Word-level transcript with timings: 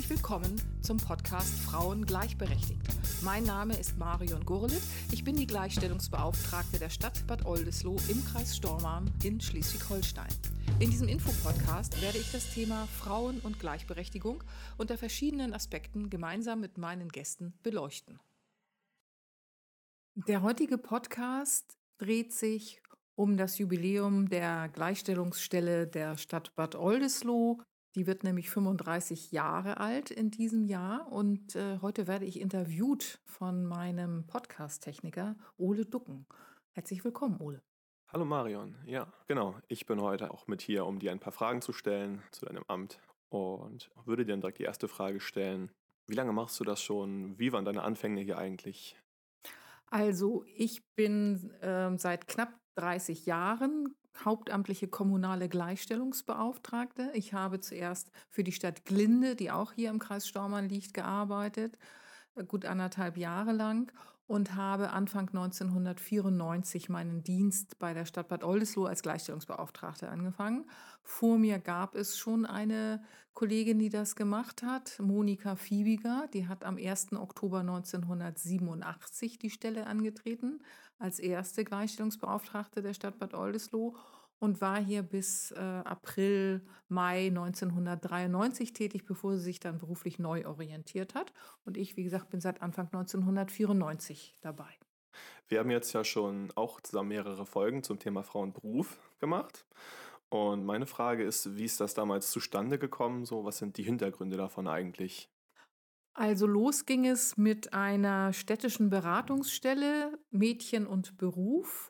Herzlich 0.00 0.16
willkommen 0.16 0.62
zum 0.80 0.96
Podcast 0.96 1.60
Frauen 1.60 2.06
gleichberechtigt. 2.06 2.80
Mein 3.20 3.44
Name 3.44 3.76
ist 3.76 3.98
Marion 3.98 4.46
Gurlitt. 4.46 4.80
Ich 5.12 5.24
bin 5.24 5.36
die 5.36 5.46
Gleichstellungsbeauftragte 5.46 6.78
der 6.78 6.88
Stadt 6.88 7.26
Bad 7.26 7.44
Oldesloe 7.44 8.00
im 8.08 8.24
Kreis 8.24 8.56
Stormarn 8.56 9.12
in 9.22 9.42
Schleswig-Holstein. 9.42 10.30
In 10.78 10.88
diesem 10.88 11.06
Infopodcast 11.06 12.00
werde 12.00 12.16
ich 12.16 12.32
das 12.32 12.48
Thema 12.54 12.86
Frauen 12.86 13.40
und 13.40 13.60
Gleichberechtigung 13.60 14.42
unter 14.78 14.96
verschiedenen 14.96 15.52
Aspekten 15.52 16.08
gemeinsam 16.08 16.60
mit 16.60 16.78
meinen 16.78 17.10
Gästen 17.10 17.52
beleuchten. 17.62 18.18
Der 20.14 20.40
heutige 20.40 20.78
Podcast 20.78 21.76
dreht 21.98 22.32
sich 22.32 22.80
um 23.16 23.36
das 23.36 23.58
Jubiläum 23.58 24.30
der 24.30 24.70
Gleichstellungsstelle 24.70 25.86
der 25.86 26.16
Stadt 26.16 26.54
Bad 26.56 26.74
Oldesloe 26.74 27.58
die 27.94 28.06
wird 28.06 28.24
nämlich 28.24 28.50
35 28.50 29.32
Jahre 29.32 29.78
alt 29.78 30.10
in 30.10 30.30
diesem 30.30 30.64
Jahr 30.64 31.10
und 31.10 31.56
äh, 31.56 31.78
heute 31.82 32.06
werde 32.06 32.24
ich 32.24 32.40
interviewt 32.40 33.20
von 33.24 33.64
meinem 33.64 34.26
Podcast-Techniker 34.26 35.36
Ole 35.56 35.84
Ducken. 35.84 36.26
Herzlich 36.72 37.04
willkommen, 37.04 37.40
Ole. 37.40 37.62
Hallo 38.12 38.24
Marion, 38.24 38.76
ja, 38.86 39.12
genau. 39.28 39.56
Ich 39.68 39.86
bin 39.86 40.00
heute 40.00 40.30
auch 40.30 40.46
mit 40.46 40.62
hier, 40.62 40.86
um 40.86 40.98
dir 40.98 41.12
ein 41.12 41.20
paar 41.20 41.32
Fragen 41.32 41.62
zu 41.62 41.72
stellen 41.72 42.22
zu 42.30 42.46
deinem 42.46 42.64
Amt 42.68 43.00
und 43.28 43.90
würde 44.04 44.24
dir 44.24 44.32
dann 44.32 44.40
direkt 44.40 44.58
die 44.58 44.64
erste 44.64 44.88
Frage 44.88 45.20
stellen. 45.20 45.70
Wie 46.06 46.14
lange 46.14 46.32
machst 46.32 46.58
du 46.58 46.64
das 46.64 46.82
schon? 46.82 47.38
Wie 47.38 47.52
waren 47.52 47.64
deine 47.64 47.82
Anfänge 47.82 48.20
hier 48.20 48.38
eigentlich? 48.38 48.96
Also 49.86 50.44
ich 50.54 50.84
bin 50.94 51.50
äh, 51.60 51.96
seit 51.98 52.28
knapp 52.28 52.54
30 52.76 53.26
Jahren 53.26 53.94
hauptamtliche 54.24 54.88
kommunale 54.88 55.48
Gleichstellungsbeauftragte. 55.48 57.10
Ich 57.14 57.32
habe 57.32 57.60
zuerst 57.60 58.10
für 58.28 58.44
die 58.44 58.52
Stadt 58.52 58.84
Glinde, 58.84 59.36
die 59.36 59.50
auch 59.50 59.72
hier 59.72 59.90
im 59.90 59.98
Kreis 59.98 60.26
Stormann 60.26 60.68
liegt, 60.68 60.94
gearbeitet, 60.94 61.78
äh, 62.34 62.44
gut 62.44 62.64
anderthalb 62.64 63.16
Jahre 63.16 63.52
lang 63.52 63.92
und 64.30 64.54
habe 64.54 64.90
Anfang 64.90 65.28
1994 65.30 66.88
meinen 66.88 67.24
Dienst 67.24 67.80
bei 67.80 67.94
der 67.94 68.04
Stadt 68.04 68.28
Bad 68.28 68.44
Oldesloe 68.44 68.88
als 68.88 69.02
Gleichstellungsbeauftragte 69.02 70.08
angefangen. 70.08 70.70
Vor 71.02 71.36
mir 71.36 71.58
gab 71.58 71.96
es 71.96 72.16
schon 72.16 72.46
eine 72.46 73.02
Kollegin, 73.34 73.80
die 73.80 73.88
das 73.88 74.14
gemacht 74.14 74.62
hat, 74.62 75.00
Monika 75.00 75.56
Fiebiger. 75.56 76.28
Die 76.32 76.46
hat 76.46 76.64
am 76.64 76.76
1. 76.76 77.14
Oktober 77.14 77.58
1987 77.58 79.40
die 79.40 79.50
Stelle 79.50 79.88
angetreten 79.88 80.60
als 81.00 81.18
erste 81.18 81.64
Gleichstellungsbeauftragte 81.64 82.82
der 82.82 82.94
Stadt 82.94 83.18
Bad 83.18 83.34
Oldesloe 83.34 83.96
und 84.40 84.60
war 84.60 84.82
hier 84.82 85.02
bis 85.02 85.52
äh, 85.52 85.58
April, 85.58 86.62
Mai 86.88 87.28
1993 87.28 88.72
tätig, 88.72 89.04
bevor 89.04 89.36
sie 89.36 89.44
sich 89.44 89.60
dann 89.60 89.78
beruflich 89.78 90.18
neu 90.18 90.46
orientiert 90.46 91.14
hat. 91.14 91.32
Und 91.64 91.76
ich, 91.76 91.96
wie 91.96 92.02
gesagt, 92.02 92.30
bin 92.30 92.40
seit 92.40 92.62
Anfang 92.62 92.86
1994 92.86 94.34
dabei. 94.40 94.68
Wir 95.46 95.60
haben 95.60 95.70
jetzt 95.70 95.92
ja 95.92 96.04
schon 96.04 96.50
auch 96.54 96.80
zusammen 96.80 97.10
mehrere 97.10 97.46
Folgen 97.46 97.82
zum 97.82 97.98
Thema 97.98 98.22
Frauenberuf 98.22 98.98
gemacht. 99.20 99.66
Und 100.30 100.64
meine 100.64 100.86
Frage 100.86 101.24
ist, 101.24 101.56
wie 101.56 101.64
ist 101.64 101.80
das 101.80 101.94
damals 101.94 102.30
zustande 102.30 102.78
gekommen? 102.78 103.24
So, 103.24 103.44
was 103.44 103.58
sind 103.58 103.76
die 103.76 103.82
Hintergründe 103.82 104.36
davon 104.36 104.68
eigentlich? 104.68 105.28
Also 106.14 106.46
los 106.46 106.86
ging 106.86 107.06
es 107.06 107.36
mit 107.36 107.72
einer 107.72 108.32
städtischen 108.32 108.90
Beratungsstelle 108.90 110.18
Mädchen 110.30 110.86
und 110.86 111.18
Beruf 111.18 111.89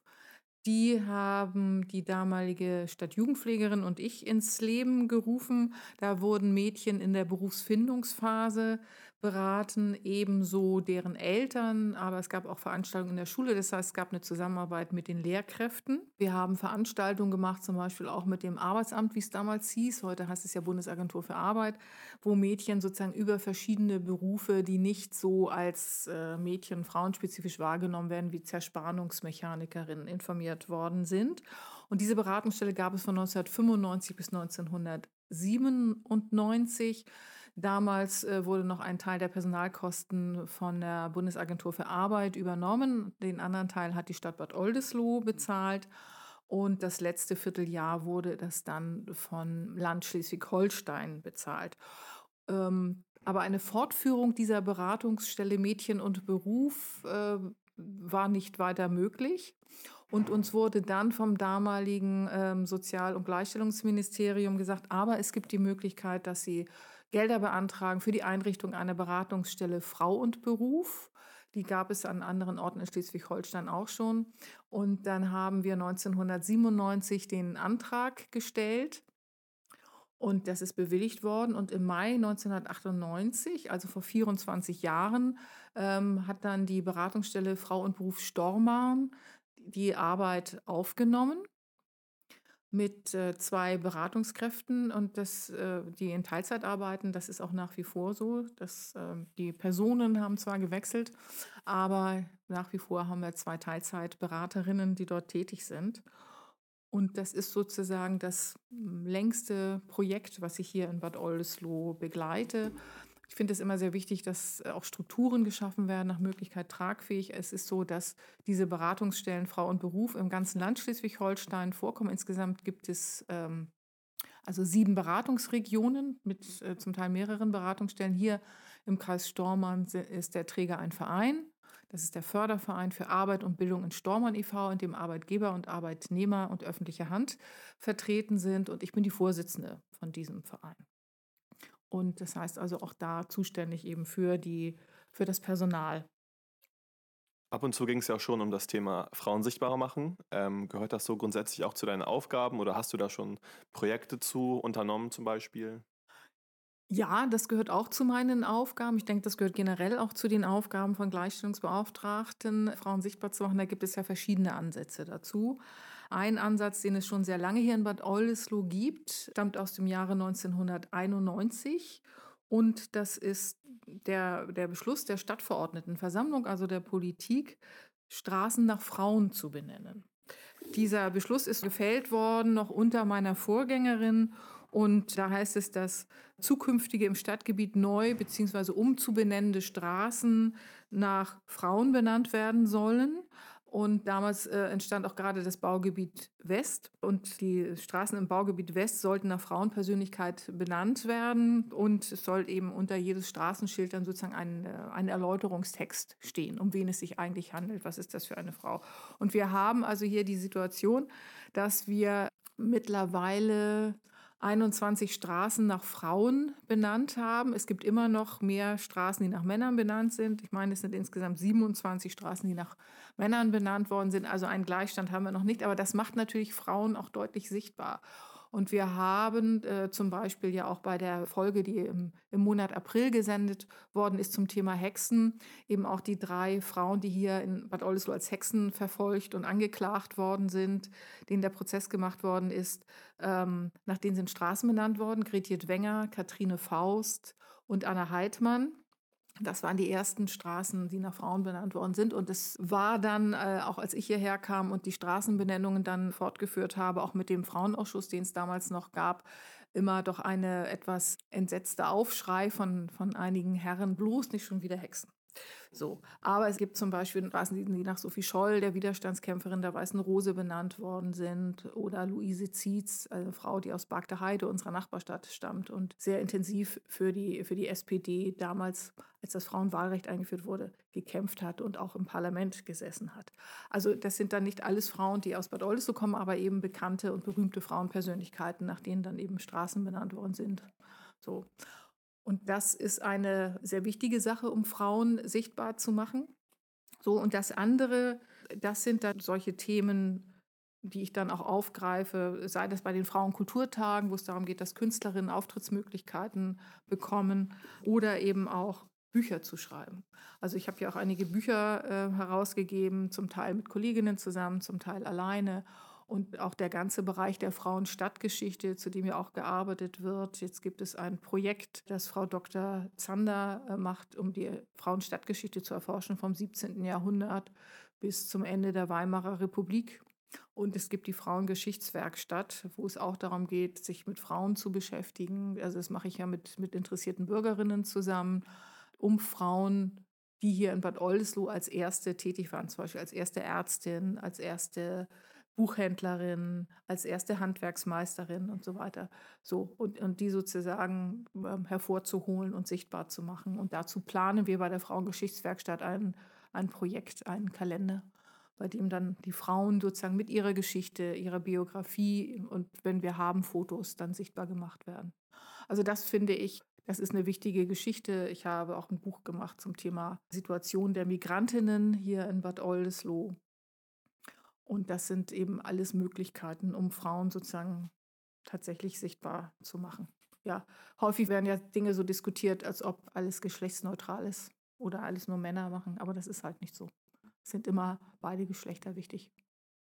die 0.66 1.03
haben 1.06 1.89
die 1.89 2.05
damalige 2.05 2.86
Stadtjugendpflegerin 2.86 3.83
und 3.83 3.98
ich 3.98 4.27
ins 4.27 4.61
Leben 4.61 5.08
gerufen. 5.08 5.75
Da 5.98 6.20
wurden 6.20 6.53
Mädchen 6.53 7.00
in 7.00 7.12
der 7.12 7.25
Berufsfindungsphase 7.25 8.78
beraten, 9.21 9.97
ebenso 10.03 10.81
deren 10.81 11.15
Eltern. 11.15 11.95
Aber 11.95 12.19
es 12.19 12.29
gab 12.29 12.47
auch 12.47 12.59
Veranstaltungen 12.59 13.11
in 13.11 13.17
der 13.17 13.27
Schule. 13.27 13.55
Das 13.55 13.72
heißt, 13.72 13.91
es 13.91 13.94
gab 13.94 14.12
eine 14.12 14.21
Zusammenarbeit 14.21 14.93
mit 14.93 15.09
den 15.09 15.22
Lehrkräften. 15.22 16.00
Wir 16.17 16.33
haben 16.33 16.56
Veranstaltungen 16.56 17.31
gemacht, 17.31 17.62
zum 17.62 17.77
Beispiel 17.77 18.09
auch 18.09 18.25
mit 18.25 18.43
dem 18.43 18.59
Arbeitsamt, 18.59 19.15
wie 19.15 19.21
es 19.21 19.31
damals 19.31 19.71
hieß. 19.71 20.03
Heute 20.03 20.27
heißt 20.27 20.44
es 20.44 20.55
ja 20.55 20.61
Bundesagentur 20.61 21.22
für 21.22 21.37
Arbeit, 21.37 21.78
wo 22.22 22.34
Mädchen 22.34 22.81
sozusagen 22.81 23.12
über 23.12 23.39
verschiedene 23.39 24.00
Berufe, 24.00 24.62
die 24.62 24.78
nicht 24.78 25.15
so 25.15 25.49
als 25.49 26.06
äh, 26.06 26.37
Mädchen- 26.37 26.84
frauenspezifisch 26.84 27.59
wahrgenommen 27.59 28.11
werden, 28.11 28.33
wie 28.33 28.43
Zerspannungsmechanikerinnen 28.43 30.06
informiert 30.06 30.41
informiert 30.41 30.69
worden 30.69 31.05
sind. 31.05 31.43
Und 31.89 32.00
diese 32.00 32.17
Beratungsstelle 32.17 32.73
gab 32.73 32.94
es 32.94 33.03
von 33.03 33.19
1995 33.19 34.17
bis 34.17 34.33
1997. 34.33 37.05
Damals 37.60 38.25
äh, 38.25 38.44
wurde 38.44 38.65
noch 38.65 38.81
ein 38.81 38.98
Teil 38.98 39.19
der 39.19 39.28
Personalkosten 39.28 40.47
von 40.47 40.81
der 40.81 41.10
Bundesagentur 41.10 41.72
für 41.72 41.87
Arbeit 41.87 42.37
übernommen. 42.37 43.12
Den 43.22 43.41
anderen 43.41 43.69
Teil 43.69 43.94
hat 43.94 44.09
die 44.09 44.15
Stadt 44.15 44.37
Bad 44.37 44.54
Oldesloe 44.54 45.21
bezahlt. 45.21 45.88
Und 46.47 46.82
das 46.82 47.00
letzte 47.00 47.37
Vierteljahr 47.37 48.04
wurde 48.04 48.37
das 48.37 48.65
dann 48.65 49.06
von 49.12 49.76
Land 49.76 50.04
Schleswig-Holstein 50.04 51.22
bezahlt. 51.22 51.76
Ähm, 52.49 53.04
aber 53.25 53.41
eine 53.41 53.59
Fortführung 53.59 54.34
dieser 54.34 54.62
Beratungsstelle 54.62 55.59
Mädchen 55.59 56.00
und 56.00 56.26
Beruf 56.26 57.04
äh, 57.04 57.38
war 57.76 58.28
nicht 58.28 58.59
weiter 58.59 58.88
möglich. 58.88 59.54
Und 60.10 60.28
uns 60.28 60.53
wurde 60.53 60.82
dann 60.82 61.12
vom 61.12 61.38
damaligen 61.38 62.28
ähm, 62.32 62.66
Sozial- 62.66 63.15
und 63.15 63.25
Gleichstellungsministerium 63.25 64.59
gesagt, 64.59 64.87
aber 64.88 65.19
es 65.19 65.32
gibt 65.32 65.53
die 65.53 65.59
Möglichkeit, 65.59 66.26
dass 66.26 66.43
Sie 66.43 66.66
Gelder 67.10 67.41
beantragen 67.41 68.00
für 68.00 68.12
die 68.12 68.22
Einrichtung 68.22 68.75
einer 68.75 68.94
Beratungsstelle 68.94 69.81
Frau 69.81 70.16
und 70.16 70.43
Beruf. 70.43 71.10
Die 71.54 71.65
gab 71.65 71.91
es 71.91 72.04
an 72.04 72.22
anderen 72.22 72.59
Orten 72.59 72.81
in 72.81 72.87
Schleswig-Holstein 72.87 73.69
auch 73.69 73.88
schon. 73.88 74.26
Und 74.69 75.06
dann 75.06 75.32
haben 75.32 75.65
wir 75.65 75.72
1997 75.75 77.26
den 77.26 77.56
Antrag 77.56 78.31
gestellt 78.31 79.03
und 80.20 80.49
das 80.49 80.60
ist 80.60 80.75
bewilligt 80.75 81.25
worden. 81.25 81.54
Und 81.54 81.72
im 81.72 81.82
Mai 81.84 82.15
1998, 82.15 83.70
also 83.70 83.88
vor 83.88 84.03
24 84.03 84.82
Jahren, 84.82 85.38
ähm, 85.75 86.26
hat 86.26 86.44
dann 86.44 86.66
die 86.66 86.82
Beratungsstelle 86.82 87.56
Frau 87.56 87.82
und 87.82 87.97
Beruf 87.97 88.20
Stormarn 88.20 89.12
die 89.56 89.97
Arbeit 89.97 90.60
aufgenommen 90.66 91.43
mit 92.70 93.14
äh, 93.14 93.36
zwei 93.36 93.78
Beratungskräften 93.78 94.92
und 94.92 95.19
das, 95.19 95.50
äh, 95.50 95.82
die 95.98 96.12
in 96.12 96.22
Teilzeit 96.22 96.64
arbeiten. 96.64 97.12
Das 97.12 97.28
ist 97.28 97.41
auch 97.41 97.53
nach 97.53 97.76
wie 97.76 97.82
vor 97.82 98.14
so. 98.14 98.42
Dass, 98.56 98.94
äh, 98.94 99.16
die 99.38 99.53
Personen 99.53 100.20
haben 100.20 100.36
zwar 100.36 100.58
gewechselt, 100.58 101.10
aber 101.64 102.25
nach 102.48 102.72
wie 102.72 102.78
vor 102.78 103.08
haben 103.08 103.20
wir 103.20 103.34
zwei 103.34 103.56
Teilzeitberaterinnen, 103.56 104.94
die 104.94 105.06
dort 105.06 105.28
tätig 105.28 105.66
sind. 105.66 106.03
Und 106.91 107.16
das 107.19 107.32
ist 107.32 107.53
sozusagen 107.53 108.19
das 108.19 108.58
längste 108.70 109.81
Projekt, 109.87 110.41
was 110.41 110.58
ich 110.58 110.69
hier 110.69 110.91
in 110.91 110.98
Bad 110.98 111.16
Oldesloe 111.16 111.94
begleite. 111.94 112.72
Ich 113.31 113.37
finde 113.37 113.53
es 113.53 113.61
immer 113.61 113.79
sehr 113.79 113.93
wichtig, 113.93 114.23
dass 114.23 114.61
auch 114.63 114.83
Strukturen 114.83 115.45
geschaffen 115.45 115.87
werden, 115.87 116.09
nach 116.09 116.19
Möglichkeit 116.19 116.69
tragfähig. 116.69 117.33
Es 117.33 117.53
ist 117.53 117.69
so, 117.69 117.85
dass 117.85 118.17
diese 118.49 118.67
Beratungsstellen 118.67 119.47
Frau 119.47 119.69
und 119.69 119.79
Beruf 119.79 120.17
im 120.17 120.29
ganzen 120.29 120.59
Land 120.59 120.81
Schleswig-Holstein 120.81 121.73
vorkommen. 121.73 122.11
Insgesamt 122.11 122.65
gibt 122.65 122.89
es 122.89 123.25
ähm, 123.29 123.71
also 124.45 124.65
sieben 124.65 124.97
Beratungsregionen 124.97 126.19
mit 126.25 126.61
äh, 126.63 126.77
zum 126.77 126.93
Teil 126.93 127.09
mehreren 127.09 127.53
Beratungsstellen. 127.53 128.15
Hier 128.15 128.41
im 128.85 128.99
Kreis 128.99 129.29
Stormann 129.29 129.85
ist 129.85 130.35
der 130.35 130.47
Träger 130.47 130.81
ein 130.81 130.91
Verein. 130.91 131.47
Das 131.89 132.03
ist 132.03 132.17
der 132.17 132.25
Förderverein 132.25 132.91
für 132.91 133.07
Arbeit 133.07 133.45
und 133.45 133.57
Bildung 133.57 133.85
in 133.85 133.93
Stormann 133.93 134.35
e.V., 134.35 134.71
in 134.71 134.79
dem 134.79 134.97
Arbeitgeber 134.97 135.55
und 135.55 135.69
Arbeitnehmer 135.69 136.51
und 136.51 136.65
öffentliche 136.65 137.11
Hand 137.11 137.39
vertreten 137.79 138.39
sind. 138.39 138.71
Und 138.71 138.83
ich 138.83 138.91
bin 138.91 139.05
die 139.05 139.11
Vorsitzende 139.11 139.81
von 139.93 140.11
diesem 140.11 140.43
Verein. 140.43 140.89
Und 141.90 142.20
das 142.20 142.37
heißt 142.37 142.58
also 142.58 142.81
auch 142.81 142.94
da 142.94 143.28
zuständig 143.28 143.84
eben 143.84 144.06
für, 144.06 144.38
die, 144.38 144.76
für 145.12 145.25
das 145.25 145.40
Personal. 145.40 146.06
Ab 147.52 147.64
und 147.64 147.75
zu 147.75 147.84
ging 147.84 147.98
es 147.98 148.06
ja 148.06 148.14
auch 148.14 148.20
schon 148.20 148.40
um 148.40 148.50
das 148.52 148.69
Thema 148.69 149.08
Frauen 149.12 149.42
sichtbarer 149.42 149.76
machen. 149.76 150.16
Ähm, 150.31 150.69
gehört 150.69 150.92
das 150.92 151.04
so 151.04 151.16
grundsätzlich 151.16 151.64
auch 151.64 151.75
zu 151.75 151.84
deinen 151.84 152.02
Aufgaben 152.02 152.60
oder 152.60 152.76
hast 152.76 152.92
du 152.92 152.96
da 152.96 153.08
schon 153.08 153.40
Projekte 153.72 154.20
zu 154.20 154.58
unternommen 154.58 155.10
zum 155.10 155.25
Beispiel? 155.25 155.82
Ja, 156.92 157.26
das 157.26 157.46
gehört 157.48 157.70
auch 157.70 157.88
zu 157.88 158.04
meinen 158.04 158.42
Aufgaben. 158.42 158.96
Ich 158.96 159.04
denke, 159.04 159.22
das 159.22 159.37
gehört 159.37 159.54
generell 159.54 159.96
auch 159.98 160.12
zu 160.12 160.26
den 160.26 160.44
Aufgaben 160.44 160.96
von 160.96 161.08
Gleichstellungsbeauftragten, 161.10 162.72
Frauen 162.76 163.00
sichtbar 163.00 163.31
zu 163.31 163.44
machen. 163.44 163.58
Da 163.58 163.64
gibt 163.64 163.84
es 163.84 163.94
ja 163.94 164.02
verschiedene 164.02 164.54
Ansätze 164.54 165.04
dazu. 165.04 165.60
Ein 166.11 166.39
Ansatz, 166.39 166.83
den 166.83 166.97
es 166.97 167.07
schon 167.07 167.23
sehr 167.23 167.39
lange 167.39 167.61
hier 167.61 167.77
in 167.77 167.85
Bad 167.85 168.03
Oldesloe 168.03 168.67
gibt, 168.67 169.31
stammt 169.31 169.57
aus 169.57 169.73
dem 169.75 169.87
Jahre 169.87 170.12
1991. 170.12 172.03
Und 172.49 172.97
das 172.97 173.17
ist 173.17 173.61
der, 173.87 174.47
der 174.47 174.67
Beschluss 174.67 175.05
der 175.05 175.17
Stadtverordnetenversammlung, 175.17 176.47
also 176.47 176.67
der 176.67 176.81
Politik, 176.81 177.59
Straßen 178.09 178.67
nach 178.67 178.81
Frauen 178.81 179.31
zu 179.31 179.51
benennen. 179.51 180.03
Dieser 180.75 181.11
Beschluss 181.11 181.47
ist 181.47 181.62
gefällt 181.62 182.11
worden, 182.11 182.55
noch 182.55 182.71
unter 182.71 183.05
meiner 183.05 183.37
Vorgängerin. 183.37 184.35
Und 184.73 185.17
da 185.17 185.31
heißt 185.31 185.57
es, 185.57 185.71
dass 185.71 186.09
zukünftige 186.41 187.07
im 187.07 187.15
Stadtgebiet 187.15 187.77
neu 187.77 188.17
bzw. 188.17 188.73
umzubenennende 188.73 189.62
Straßen 189.62 190.57
nach 190.91 191.41
Frauen 191.47 191.93
benannt 191.93 192.33
werden 192.33 192.67
sollen. 192.67 193.23
Und 193.70 194.08
damals 194.08 194.46
äh, 194.46 194.64
entstand 194.64 195.06
auch 195.06 195.14
gerade 195.14 195.44
das 195.44 195.56
Baugebiet 195.56 196.28
West. 196.43 196.90
Und 197.00 197.40
die 197.40 197.76
Straßen 197.76 198.19
im 198.19 198.26
Baugebiet 198.26 198.75
West 198.75 199.00
sollten 199.00 199.28
nach 199.28 199.40
Frauenpersönlichkeit 199.40 200.50
benannt 200.52 201.06
werden. 201.06 201.70
Und 201.70 202.11
es 202.11 202.25
soll 202.25 202.50
eben 202.50 202.72
unter 202.72 202.96
jedes 202.96 203.28
Straßenschild 203.28 203.93
dann 203.93 204.05
sozusagen 204.05 204.34
ein, 204.34 204.67
äh, 204.67 204.70
ein 204.93 205.06
Erläuterungstext 205.06 206.17
stehen, 206.19 206.58
um 206.58 206.75
wen 206.75 206.88
es 206.88 206.99
sich 206.99 207.20
eigentlich 207.20 207.52
handelt. 207.52 207.84
Was 207.84 207.96
ist 207.96 208.12
das 208.12 208.26
für 208.26 208.37
eine 208.37 208.52
Frau? 208.52 208.82
Und 209.20 209.34
wir 209.34 209.52
haben 209.52 209.84
also 209.84 210.05
hier 210.05 210.25
die 210.25 210.37
Situation, 210.37 211.06
dass 211.52 211.87
wir 211.87 212.28
mittlerweile 212.56 213.94
21 214.40 215.12
Straßen 215.12 215.66
nach 215.66 215.84
Frauen 215.84 216.54
benannt 216.66 217.19
haben. 217.19 217.52
Es 217.52 217.66
gibt 217.66 217.84
immer 217.84 218.08
noch 218.08 218.40
mehr 218.40 218.78
Straßen, 218.78 219.22
die 219.22 219.31
nach 219.31 219.42
Männern 219.42 219.76
benannt 219.76 220.14
sind. 220.14 220.42
Ich 220.42 220.50
meine, 220.50 220.72
es 220.72 220.81
sind 220.81 220.94
insgesamt 220.94 221.38
27 221.38 222.10
Straßen, 222.10 222.48
die 222.48 222.54
nach 222.54 222.76
Männern 223.19 223.50
benannt 223.50 223.90
worden 223.90 224.10
sind. 224.10 224.25
Also 224.25 224.46
einen 224.46 224.64
Gleichstand 224.64 225.10
haben 225.10 225.25
wir 225.25 225.32
noch 225.32 225.42
nicht, 225.42 225.62
aber 225.62 225.76
das 225.76 225.92
macht 225.92 226.16
natürlich 226.16 226.54
Frauen 226.54 226.96
auch 226.96 227.10
deutlich 227.10 227.50
sichtbar. 227.50 228.00
Und 228.50 228.73
wir 228.73 228.97
haben 228.97 229.62
äh, 229.62 229.91
zum 229.91 230.11
Beispiel 230.11 230.50
ja 230.50 230.67
auch 230.67 230.81
bei 230.81 230.99
der 230.99 231.26
Folge, 231.26 231.62
die 231.62 231.79
im, 231.79 232.12
im, 232.32 232.41
Monat 232.41 232.73
April 232.73 233.12
gesendet 233.12 233.69
worden 233.93 234.19
ist 234.19 234.32
zum 234.32 234.49
Thema 234.49 234.75
Hexen, 234.75 235.38
eben 235.69 235.87
auch 235.87 236.00
die 236.00 236.19
drei 236.19 236.61
Frauen, 236.61 237.00
die 237.00 237.08
hier 237.08 237.41
in 237.43 237.69
Bad 237.69 237.85
Oldesloe 237.85 238.14
als 238.14 238.31
Hexen 238.31 238.73
verfolgt 238.73 239.37
und 239.37 239.44
angeklagt 239.44 240.19
worden 240.19 240.49
sind, 240.49 240.91
denen 241.29 241.43
der 241.43 241.50
Prozess 241.50 241.88
gemacht 241.88 242.25
worden 242.25 242.50
ist, 242.50 242.85
ähm, 243.20 243.70
nach 243.87 243.99
denen 243.99 244.17
sind 244.17 244.31
Straßen 244.31 244.69
benannt 244.69 244.99
worden. 244.99 245.23
Gretiet 245.23 245.69
Wenger, 245.69 246.08
Katrine 246.08 246.58
Faust 246.58 247.37
und 247.69 247.85
Anna 247.85 248.11
Heidmann. 248.11 248.73
Das 249.42 249.62
waren 249.62 249.76
die 249.76 249.90
ersten 249.90 250.28
Straßen, 250.28 250.88
die 250.88 251.00
nach 251.00 251.14
Frauen 251.14 251.42
benannt 251.42 251.75
worden 251.75 251.94
sind. 251.94 252.12
Und 252.12 252.28
es 252.28 252.56
war 252.60 252.98
dann, 252.98 253.32
äh, 253.32 253.60
auch 253.64 253.78
als 253.78 253.94
ich 253.94 254.06
hierher 254.06 254.37
kam 254.37 254.70
und 254.70 254.84
die 254.84 254.92
Straßenbenennungen 254.92 255.82
dann 255.82 256.12
fortgeführt 256.12 256.76
habe, 256.76 257.02
auch 257.02 257.14
mit 257.14 257.31
dem 257.31 257.44
Frauenausschuss, 257.44 258.08
den 258.08 258.22
es 258.22 258.32
damals 258.32 258.70
noch 258.70 258.92
gab, 258.92 259.25
immer 259.72 260.02
doch 260.02 260.19
eine 260.19 260.69
etwas 260.69 261.16
entsetzte 261.31 261.88
Aufschrei 261.88 262.50
von, 262.50 262.90
von 262.90 263.16
einigen 263.16 263.54
Herren, 263.54 263.96
bloß 263.96 264.32
nicht 264.32 264.44
schon 264.44 264.62
wieder 264.62 264.76
Hexen. 264.76 265.10
So. 265.73 266.00
Aber 266.21 266.49
es 266.49 266.56
gibt 266.56 266.77
zum 266.77 266.91
Beispiel 266.91 267.23
Straßen, 267.23 267.75
die 267.75 267.85
nach 267.85 267.99
Sophie 267.99 268.23
Scholl, 268.23 268.61
der 268.61 268.75
Widerstandskämpferin 268.75 269.62
der 269.62 269.73
Weißen 269.73 270.00
Rose, 270.00 270.35
benannt 270.35 270.79
worden 270.79 271.12
sind. 271.12 271.65
Oder 271.77 272.06
Luise 272.06 272.50
Zietz, 272.50 273.06
eine 273.11 273.32
Frau, 273.32 273.61
die 273.61 273.73
aus 273.73 273.87
Bagde 273.87 274.19
unserer 274.49 274.73
Nachbarstadt, 274.73 275.27
stammt 275.27 275.71
und 275.71 275.94
sehr 275.97 276.21
intensiv 276.21 276.81
für 276.87 277.12
die, 277.12 277.44
für 277.44 277.55
die 277.55 277.69
SPD 277.69 278.35
damals, 278.37 278.93
als 279.23 279.32
das 279.32 279.44
Frauenwahlrecht 279.44 280.09
eingeführt 280.09 280.44
wurde, 280.44 280.73
gekämpft 280.93 281.43
hat 281.43 281.61
und 281.61 281.79
auch 281.79 281.94
im 281.94 282.05
Parlament 282.05 282.67
gesessen 282.67 283.15
hat. 283.15 283.33
Also 283.69 283.94
das 283.94 284.17
sind 284.17 284.33
dann 284.33 284.43
nicht 284.43 284.65
alles 284.65 284.88
Frauen, 284.88 285.21
die 285.21 285.37
aus 285.37 285.49
Bad 285.49 285.62
Oldesloe 285.62 285.94
kommen, 285.94 286.17
aber 286.17 286.37
eben 286.37 286.61
bekannte 286.61 287.12
und 287.12 287.25
berühmte 287.25 287.61
Frauenpersönlichkeiten, 287.61 288.67
nach 288.67 288.81
denen 288.81 289.03
dann 289.03 289.19
eben 289.19 289.38
Straßen 289.38 289.85
benannt 289.85 290.17
worden 290.17 290.35
sind. 290.35 290.62
So. 291.21 291.44
Und 292.22 292.49
das 292.49 292.75
ist 292.75 293.02
eine 293.02 293.58
sehr 293.62 293.84
wichtige 293.84 294.20
Sache, 294.20 294.50
um 294.50 294.64
Frauen 294.64 295.26
sichtbar 295.26 295.76
zu 295.76 295.93
machen. 295.93 296.28
So, 297.02 297.20
und 297.20 297.34
das 297.34 297.52
andere, 297.52 298.20
das 298.56 298.82
sind 298.82 299.05
dann 299.05 299.20
solche 299.20 299.56
Themen, 299.56 300.40
die 300.82 301.02
ich 301.02 301.12
dann 301.12 301.31
auch 301.31 301.40
aufgreife, 301.40 302.43
sei 302.46 302.69
das 302.69 302.82
bei 302.82 302.93
den 302.93 303.05
Frauenkulturtagen, 303.05 304.11
wo 304.11 304.14
es 304.14 304.25
darum 304.25 304.44
geht, 304.44 304.61
dass 304.61 304.75
Künstlerinnen 304.75 305.31
Auftrittsmöglichkeiten 305.31 306.61
bekommen 306.88 307.55
oder 307.84 308.20
eben 308.20 308.49
auch 308.49 308.87
Bücher 309.12 309.43
zu 309.43 309.56
schreiben. 309.56 310.05
Also 310.40 310.56
ich 310.56 310.69
habe 310.69 310.81
ja 310.81 310.88
auch 310.88 310.96
einige 310.96 311.26
Bücher 311.26 311.84
äh, 311.84 312.12
herausgegeben, 312.12 313.11
zum 313.11 313.28
Teil 313.28 313.55
mit 313.55 313.69
Kolleginnen 313.69 314.16
zusammen, 314.16 314.61
zum 314.61 314.78
Teil 314.78 315.05
alleine 315.05 315.64
und 316.11 316.41
auch 316.41 316.55
der 316.55 316.69
ganze 316.69 317.05
Bereich 317.05 317.39
der 317.39 317.53
Frauenstadtgeschichte, 317.53 318.75
zu 318.75 318.91
dem 318.91 319.07
ja 319.07 319.17
auch 319.17 319.33
gearbeitet 319.33 320.03
wird. 320.03 320.41
Jetzt 320.41 320.61
gibt 320.61 320.83
es 320.83 320.97
ein 320.97 321.19
Projekt, 321.19 321.89
das 321.89 322.09
Frau 322.09 322.27
Dr. 322.27 322.91
Zander 322.97 323.65
äh, 323.69 323.77
macht, 323.77 324.17
um 324.17 324.33
die 324.33 324.51
Frauenstadtgeschichte 324.75 325.62
zu 325.62 325.73
erforschen 325.73 326.17
vom 326.17 326.35
17. 326.35 326.85
Jahrhundert 326.85 327.53
bis 328.01 328.29
zum 328.29 328.45
Ende 328.45 328.73
der 328.73 328.89
Weimarer 328.89 329.41
Republik. 329.41 330.03
Und 330.55 330.75
es 330.75 330.89
gibt 330.89 331.07
die 331.07 331.12
Frauengeschichtswerkstatt, 331.12 332.69
wo 332.77 332.87
es 332.87 332.97
auch 332.97 333.17
darum 333.17 333.47
geht, 333.47 333.85
sich 333.85 334.07
mit 334.07 334.19
Frauen 334.19 334.57
zu 334.57 334.73
beschäftigen. 334.73 335.61
Also 335.62 335.79
das 335.79 335.91
mache 335.91 336.09
ich 336.09 336.19
ja 336.19 336.27
mit, 336.27 336.59
mit 336.59 336.75
interessierten 336.75 337.27
Bürgerinnen 337.27 337.85
zusammen, 337.85 338.43
um 338.99 339.21
Frauen, 339.21 340.05
die 340.43 340.53
hier 340.53 340.73
in 340.73 340.81
Bad 340.81 341.01
Oldesloe 341.01 341.51
als 341.51 341.69
erste 341.69 342.17
tätig 342.17 342.53
waren, 342.53 342.69
zum 342.69 342.83
Beispiel 342.83 343.01
als 343.01 343.12
erste 343.12 343.41
Ärztin, 343.41 344.19
als 344.19 344.41
erste 344.41 345.09
Buchhändlerin, 345.61 346.69
als 346.87 347.05
erste 347.05 347.39
Handwerksmeisterin 347.39 348.49
und 348.49 348.65
so 348.65 348.77
weiter. 348.77 349.11
So, 349.43 349.75
und, 349.77 349.99
und 349.99 350.21
die 350.21 350.31
sozusagen 350.31 351.27
ähm, 351.37 351.67
hervorzuholen 351.67 352.55
und 352.55 352.67
sichtbar 352.67 353.09
zu 353.09 353.23
machen. 353.23 353.59
Und 353.59 353.75
dazu 353.75 354.01
planen 354.01 354.47
wir 354.47 354.57
bei 354.57 354.71
der 354.71 354.81
Frauengeschichtswerkstatt 354.81 355.83
ein, 355.83 356.17
ein 356.55 356.69
Projekt, 356.69 357.27
einen 357.27 357.53
Kalender, 357.53 358.03
bei 358.57 358.69
dem 358.69 358.89
dann 358.89 359.19
die 359.27 359.33
Frauen 359.33 359.83
sozusagen 359.83 360.17
mit 360.17 360.31
ihrer 360.31 360.55
Geschichte, 360.55 361.12
ihrer 361.12 361.41
Biografie 361.41 362.43
und 362.49 362.67
wenn 362.83 363.03
wir 363.03 363.19
haben 363.19 363.43
Fotos, 363.43 363.97
dann 363.97 364.15
sichtbar 364.15 364.47
gemacht 364.47 364.87
werden. 364.87 365.12
Also 365.69 365.83
das 365.83 366.05
finde 366.07 366.33
ich 366.33 366.62
das 366.87 366.99
ist 366.99 367.15
eine 367.15 367.27
wichtige 367.27 367.67
Geschichte. 367.67 368.29
Ich 368.33 368.47
habe 368.47 368.77
auch 368.77 368.91
ein 368.91 368.99
Buch 368.99 369.23
gemacht 369.23 369.61
zum 369.61 369.77
Thema 369.77 370.19
Situation 370.31 370.95
der 370.95 371.07
Migrantinnen 371.07 371.93
hier 371.93 372.27
in 372.29 372.41
Bad 372.41 372.59
Oldesloe. 372.59 373.37
Und 374.70 374.88
das 374.88 375.08
sind 375.08 375.32
eben 375.32 375.61
alles 375.61 375.94
Möglichkeiten, 375.94 376.76
um 376.76 376.93
Frauen 376.93 377.32
sozusagen 377.32 377.90
tatsächlich 378.44 379.00
sichtbar 379.00 379.52
zu 379.61 379.78
machen. 379.78 380.06
Ja, 380.44 380.64
häufig 381.00 381.26
werden 381.26 381.44
ja 381.44 381.56
Dinge 381.56 381.93
so 381.93 382.05
diskutiert, 382.05 382.62
als 382.62 382.81
ob 382.84 383.11
alles 383.12 383.40
geschlechtsneutral 383.40 384.25
ist 384.25 384.52
oder 384.78 385.02
alles 385.02 385.26
nur 385.26 385.38
Männer 385.38 385.70
machen, 385.70 385.99
aber 385.99 386.14
das 386.14 386.28
ist 386.28 386.44
halt 386.44 386.61
nicht 386.61 386.76
so. 386.76 386.88
Es 387.43 387.50
sind 387.50 387.67
immer 387.67 387.99
beide 388.20 388.46
Geschlechter 388.46 388.94
wichtig. 388.94 389.32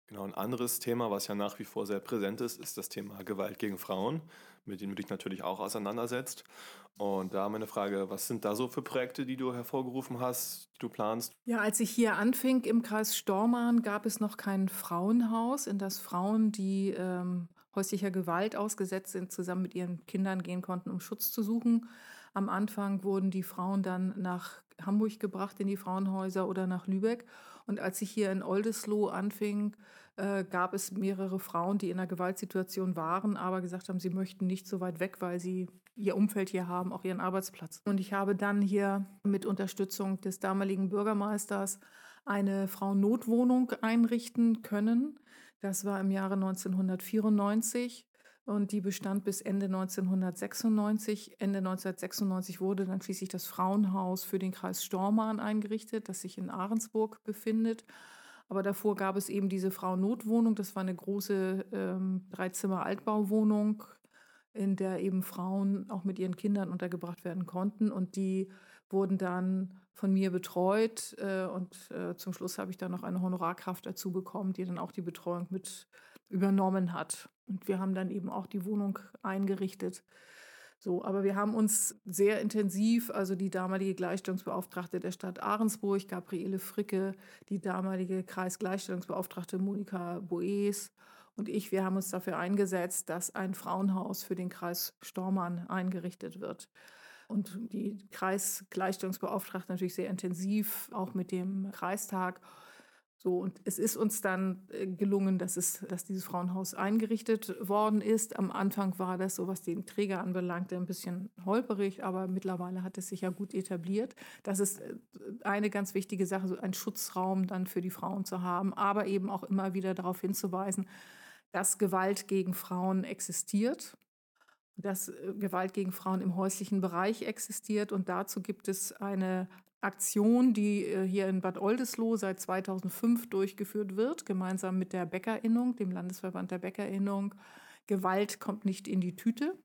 Genau, 0.08 0.24
ein 0.24 0.34
anderes 0.34 0.80
Thema, 0.80 1.12
was 1.12 1.28
ja 1.28 1.36
nach 1.36 1.60
wie 1.60 1.66
vor 1.66 1.86
sehr 1.86 2.00
präsent 2.00 2.40
ist, 2.40 2.60
ist 2.60 2.78
das 2.78 2.88
Thema 2.88 3.24
Gewalt 3.24 3.60
gegen 3.60 3.78
Frauen, 3.78 4.22
mit 4.66 4.80
dem 4.80 4.90
du 4.92 4.96
dich 4.96 5.10
natürlich 5.10 5.44
auch 5.44 5.60
auseinandersetzt. 5.60 6.46
Und 6.98 7.34
da 7.34 7.50
meine 7.50 7.68
Frage, 7.68 8.10
was 8.10 8.28
sind 8.28 8.46
da 8.46 8.56
so 8.56 8.70
für 8.70 8.82
Projekte, 8.82 9.26
die 9.26 9.36
du 9.36 9.54
hervorgerufen 9.54 10.20
hast, 10.20 10.70
die 10.76 10.80
du 10.80 10.90
planst? 10.90 11.34
Ja, 11.46 11.60
als 11.60 11.80
ich 11.82 11.90
hier 11.90 12.16
anfing 12.16 12.64
im 12.64 12.84
Kreis 12.84 13.18
Stormarn, 13.18 13.82
gab 13.82 14.06
es 14.06 14.20
noch 14.22 14.38
kein 14.38 14.70
Frauenhaus, 14.70 15.68
in 15.68 15.78
das 15.78 16.00
Frauen, 16.00 16.54
die 16.54 16.92
ähm, 16.98 17.50
häuslicher 17.76 18.10
Gewalt 18.10 18.56
ausgesetzt 18.56 19.12
sind, 19.12 19.32
zusammen 19.32 19.62
mit 19.62 19.76
ihren 19.76 20.06
Kindern 20.08 20.42
gehen 20.42 20.62
konnten, 20.62 20.90
um 20.90 21.02
Schutz 21.02 21.32
zu 21.32 21.44
suchen. 21.44 21.88
Am 22.34 22.50
Anfang 22.50 23.04
wurden 23.04 23.30
die 23.30 23.44
Frauen 23.44 23.84
dann 23.84 24.14
nach 24.18 24.62
Hamburg 24.82 25.20
gebracht 25.20 25.60
in 25.60 25.68
die 25.68 25.78
Frauenhäuser 25.78 26.48
oder 26.48 26.66
nach 26.66 26.88
Lübeck. 26.88 27.26
Und 27.68 27.80
als 27.80 28.02
ich 28.02 28.10
hier 28.10 28.32
in 28.32 28.42
Oldesloe 28.42 29.12
anfing, 29.12 29.76
äh, 30.16 30.44
gab 30.44 30.74
es 30.74 30.92
mehrere 30.92 31.38
Frauen, 31.38 31.78
die 31.78 31.92
in 31.92 32.00
einer 32.00 32.08
Gewaltsituation 32.08 32.96
waren, 32.96 33.38
aber 33.38 33.62
gesagt 33.62 33.90
haben, 33.90 34.00
sie 34.00 34.10
möchten 34.10 34.48
nicht 34.48 34.68
so 34.68 34.80
weit 34.80 35.00
weg, 35.00 35.18
weil 35.20 35.40
sie 35.40 35.68
ihr 35.96 36.16
Umfeld 36.16 36.50
hier 36.50 36.68
haben, 36.68 36.94
auch 36.94 37.04
ihren 37.04 37.20
Arbeitsplatz. 37.20 37.82
Und 37.86 38.00
ich 38.00 38.14
habe 38.14 38.36
dann 38.36 38.62
hier 38.62 39.06
mit 39.24 39.46
Unterstützung 39.46 40.22
des 40.22 40.40
damaligen 40.40 40.90
Bürgermeisters 40.90 41.80
eine 42.26 42.68
Frauennotwohnung 42.68 43.72
einrichten 43.82 44.62
können. 44.62 45.20
Das 45.60 45.86
war 45.86 46.00
im 46.00 46.12
Jahre 46.12 46.36
1994 46.36 48.07
und 48.48 48.72
die 48.72 48.80
bestand 48.80 49.26
bis 49.26 49.42
Ende 49.42 49.66
1996. 49.66 51.36
Ende 51.40 51.58
1996 51.58 52.62
wurde 52.62 52.86
dann 52.86 53.02
schließlich 53.02 53.30
das 53.30 53.46
Frauenhaus 53.46 54.24
für 54.24 54.40
den 54.40 54.52
Kreis 54.52 54.84
Stormarn 54.84 55.42
eingerichtet, 55.42 56.08
das 56.08 56.22
sich 56.22 56.38
in 56.38 56.50
Ahrensburg 56.50 57.22
befindet. 57.26 57.84
Aber 58.48 58.64
davor 58.64 58.96
gab 58.96 59.18
es 59.18 59.28
eben 59.28 59.50
diese 59.50 59.70
Frauennotwohnung. 59.70 60.56
Das 60.56 60.78
war 60.78 60.82
eine 60.82 60.96
große 60.96 61.66
ähm, 61.74 62.26
Dreizimmer-Altbauwohnung, 62.30 63.84
in 64.54 64.78
der 64.78 65.02
eben 65.02 65.24
Frauen 65.24 65.90
auch 65.90 66.06
mit 66.06 66.18
ihren 66.18 66.38
Kindern 66.38 66.70
untergebracht 66.70 67.26
werden 67.26 67.48
konnten. 67.48 67.92
Und 67.92 68.16
die 68.16 68.50
wurden 68.90 69.18
dann 69.18 69.74
von 69.92 70.14
mir 70.14 70.32
betreut. 70.32 71.18
Äh, 71.18 71.48
und 71.48 71.92
äh, 71.92 72.16
zum 72.16 72.32
Schluss 72.32 72.58
habe 72.58 72.72
ich 72.72 72.78
dann 72.78 72.92
noch 72.92 73.04
eine 73.04 73.22
Honorarkraft 73.22 73.86
dazu 73.86 74.14
bekommen, 74.14 74.54
die 74.54 74.64
dann 74.64 74.78
auch 74.78 74.94
die 74.94 75.02
Betreuung 75.02 75.48
mit 75.50 75.90
übernommen 76.30 76.94
hat. 76.94 77.30
Und 77.48 77.68
wir 77.68 77.80
haben 77.80 77.94
dann 77.94 78.10
eben 78.10 78.30
auch 78.30 78.48
die 78.48 78.66
Wohnung 78.66 79.00
eingerichtet. 79.22 80.04
So, 80.80 81.04
aber 81.04 81.24
wir 81.24 81.36
haben 81.36 81.56
uns 81.56 82.00
sehr 82.06 82.40
intensiv, 82.40 83.10
also 83.10 83.36
die 83.36 83.50
damalige 83.50 83.96
Gleichstellungsbeauftragte 83.96 85.00
der 85.00 85.12
Stadt 85.12 85.42
Ahrensburg, 85.42 86.08
Gabriele 86.08 86.60
Fricke, 86.60 87.14
die 87.50 87.60
damalige 87.60 88.24
Kreisgleichstellungsbeauftragte 88.24 89.58
Monika 89.58 90.20
Boes 90.20 90.92
und 91.38 91.50
ich, 91.50 91.72
wir 91.72 91.86
haben 91.86 91.96
uns 91.96 92.10
dafür 92.10 92.38
eingesetzt, 92.38 93.10
dass 93.10 93.34
ein 93.36 93.54
Frauenhaus 93.54 94.24
für 94.24 94.34
den 94.34 94.50
Kreis 94.50 94.98
Stormann 95.04 95.68
eingerichtet 95.68 96.42
wird. 96.42 96.68
Und 97.28 97.60
die 97.72 98.00
Kreisgleichstellungsbeauftragte 98.10 99.72
natürlich 99.72 99.94
sehr 99.94 100.10
intensiv, 100.10 100.90
auch 100.92 101.14
mit 101.14 101.32
dem 101.32 101.72
Kreistag. 101.72 102.42
So, 103.20 103.40
und 103.40 103.60
es 103.64 103.80
ist 103.80 103.98
uns 103.98 104.22
dann 104.22 104.68
äh, 104.70 104.86
gelungen, 104.86 105.40
dass, 105.40 105.58
es, 105.58 105.84
dass 105.90 106.06
dieses 106.06 106.24
Frauenhaus 106.24 106.76
eingerichtet 106.76 107.56
worden 107.68 108.00
ist. 108.00 108.38
Am 108.38 108.52
Anfang 108.52 108.98
war 109.00 109.18
das, 109.18 109.36
so 109.36 109.48
was 109.48 109.64
den 109.64 109.88
Träger 109.88 110.22
anbelangte, 110.22 110.76
ein 110.76 110.86
bisschen 110.86 111.32
holperig, 111.44 112.04
aber 112.04 112.28
mittlerweile 112.28 112.84
hat 112.84 112.98
es 113.00 113.08
sich 113.08 113.22
ja 113.22 113.32
gut 113.32 113.56
etabliert. 113.56 114.16
Das 114.44 114.60
ist 114.60 114.82
äh, 114.82 114.94
eine 115.42 115.72
ganz 115.72 115.96
wichtige 115.96 116.28
Sache, 116.28 116.48
so 116.48 116.58
einen 116.58 116.76
Schutzraum 116.76 117.48
dann 117.48 117.66
für 117.66 117.82
die 117.82 117.90
Frauen 117.90 118.24
zu 118.24 118.44
haben, 118.44 118.74
aber 118.76 119.08
eben 119.08 119.32
auch 119.32 119.44
immer 119.44 119.74
wieder 119.74 119.96
darauf 119.96 120.22
hinzuweisen, 120.22 120.88
dass 121.52 121.80
Gewalt 121.80 122.28
gegen 122.28 122.54
Frauen 122.54 123.04
existiert, 123.04 123.98
dass 124.76 125.10
äh, 125.10 125.34
Gewalt 125.40 125.74
gegen 125.74 125.92
Frauen 125.92 126.22
im 126.22 126.36
häuslichen 126.36 126.82
Bereich 126.82 127.24
existiert. 127.24 127.92
Und 127.92 128.10
dazu 128.10 128.44
gibt 128.44 128.68
es 128.68 128.92
eine 128.92 129.50
Aktion, 129.82 130.54
die 130.54 130.86
äh, 130.86 131.08
hier 131.08 131.28
in 131.28 131.42
Bad 131.42 131.58
Oldesloe 131.60 132.18
seit 132.18 132.40
2005 132.40 133.30
durchgeführt 133.30 133.96
wird, 133.96 134.26
gemeinsam 134.26 134.78
mit 134.80 134.94
der 134.94 135.06
Bäckerinnung, 135.06 135.76
dem 135.76 135.92
Landesverband 135.92 136.52
der 136.52 136.60
Bäckerinnung. 136.60 137.36
Gewalt 137.86 138.40
kommt 138.40 138.66
nicht 138.66 138.88
in 138.88 139.02
die 139.02 139.16
Tüte. 139.16 139.58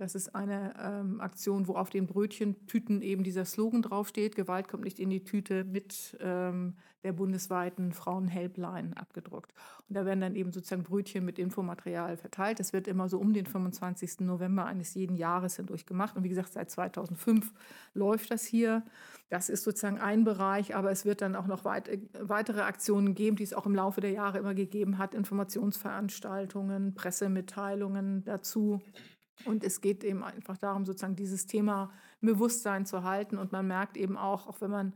Das 0.00 0.14
ist 0.14 0.34
eine 0.34 0.72
ähm, 0.82 1.20
Aktion, 1.20 1.68
wo 1.68 1.74
auf 1.74 1.90
den 1.90 2.06
Brötchentüten 2.06 3.02
eben 3.02 3.22
dieser 3.22 3.44
Slogan 3.44 3.82
draufsteht, 3.82 4.34
Gewalt 4.34 4.66
kommt 4.66 4.84
nicht 4.84 4.98
in 4.98 5.10
die 5.10 5.24
Tüte 5.24 5.62
mit 5.64 6.16
ähm, 6.22 6.72
der 7.04 7.12
bundesweiten 7.12 7.92
Frauen-Helpline 7.92 8.96
abgedruckt. 8.96 9.52
Und 9.88 9.94
da 9.94 10.06
werden 10.06 10.22
dann 10.22 10.36
eben 10.36 10.52
sozusagen 10.52 10.84
Brötchen 10.84 11.26
mit 11.26 11.38
Infomaterial 11.38 12.16
verteilt. 12.16 12.60
Das 12.60 12.72
wird 12.72 12.88
immer 12.88 13.10
so 13.10 13.18
um 13.18 13.34
den 13.34 13.44
25. 13.44 14.20
November 14.20 14.64
eines 14.64 14.94
jeden 14.94 15.16
Jahres 15.16 15.56
hindurch 15.56 15.84
gemacht. 15.84 16.16
Und 16.16 16.24
wie 16.24 16.30
gesagt, 16.30 16.54
seit 16.54 16.70
2005 16.70 17.52
läuft 17.92 18.30
das 18.30 18.44
hier. 18.44 18.82
Das 19.28 19.50
ist 19.50 19.64
sozusagen 19.64 19.98
ein 19.98 20.24
Bereich, 20.24 20.74
aber 20.74 20.90
es 20.90 21.04
wird 21.04 21.20
dann 21.20 21.36
auch 21.36 21.46
noch 21.46 21.64
weit, 21.64 21.88
äh, 21.88 22.00
weitere 22.20 22.62
Aktionen 22.62 23.14
geben, 23.14 23.36
die 23.36 23.44
es 23.44 23.52
auch 23.52 23.66
im 23.66 23.74
Laufe 23.74 24.00
der 24.00 24.12
Jahre 24.12 24.38
immer 24.38 24.54
gegeben 24.54 24.96
hat. 24.96 25.14
Informationsveranstaltungen, 25.14 26.94
Pressemitteilungen 26.94 28.24
dazu. 28.24 28.80
Und 29.44 29.64
es 29.64 29.80
geht 29.80 30.04
eben 30.04 30.22
einfach 30.22 30.58
darum, 30.58 30.84
sozusagen 30.84 31.16
dieses 31.16 31.46
Thema 31.46 31.90
Bewusstsein 32.20 32.86
zu 32.86 33.04
halten. 33.04 33.38
Und 33.38 33.52
man 33.52 33.66
merkt 33.66 33.96
eben 33.96 34.16
auch, 34.16 34.46
auch 34.46 34.60
wenn 34.60 34.70
man 34.70 34.92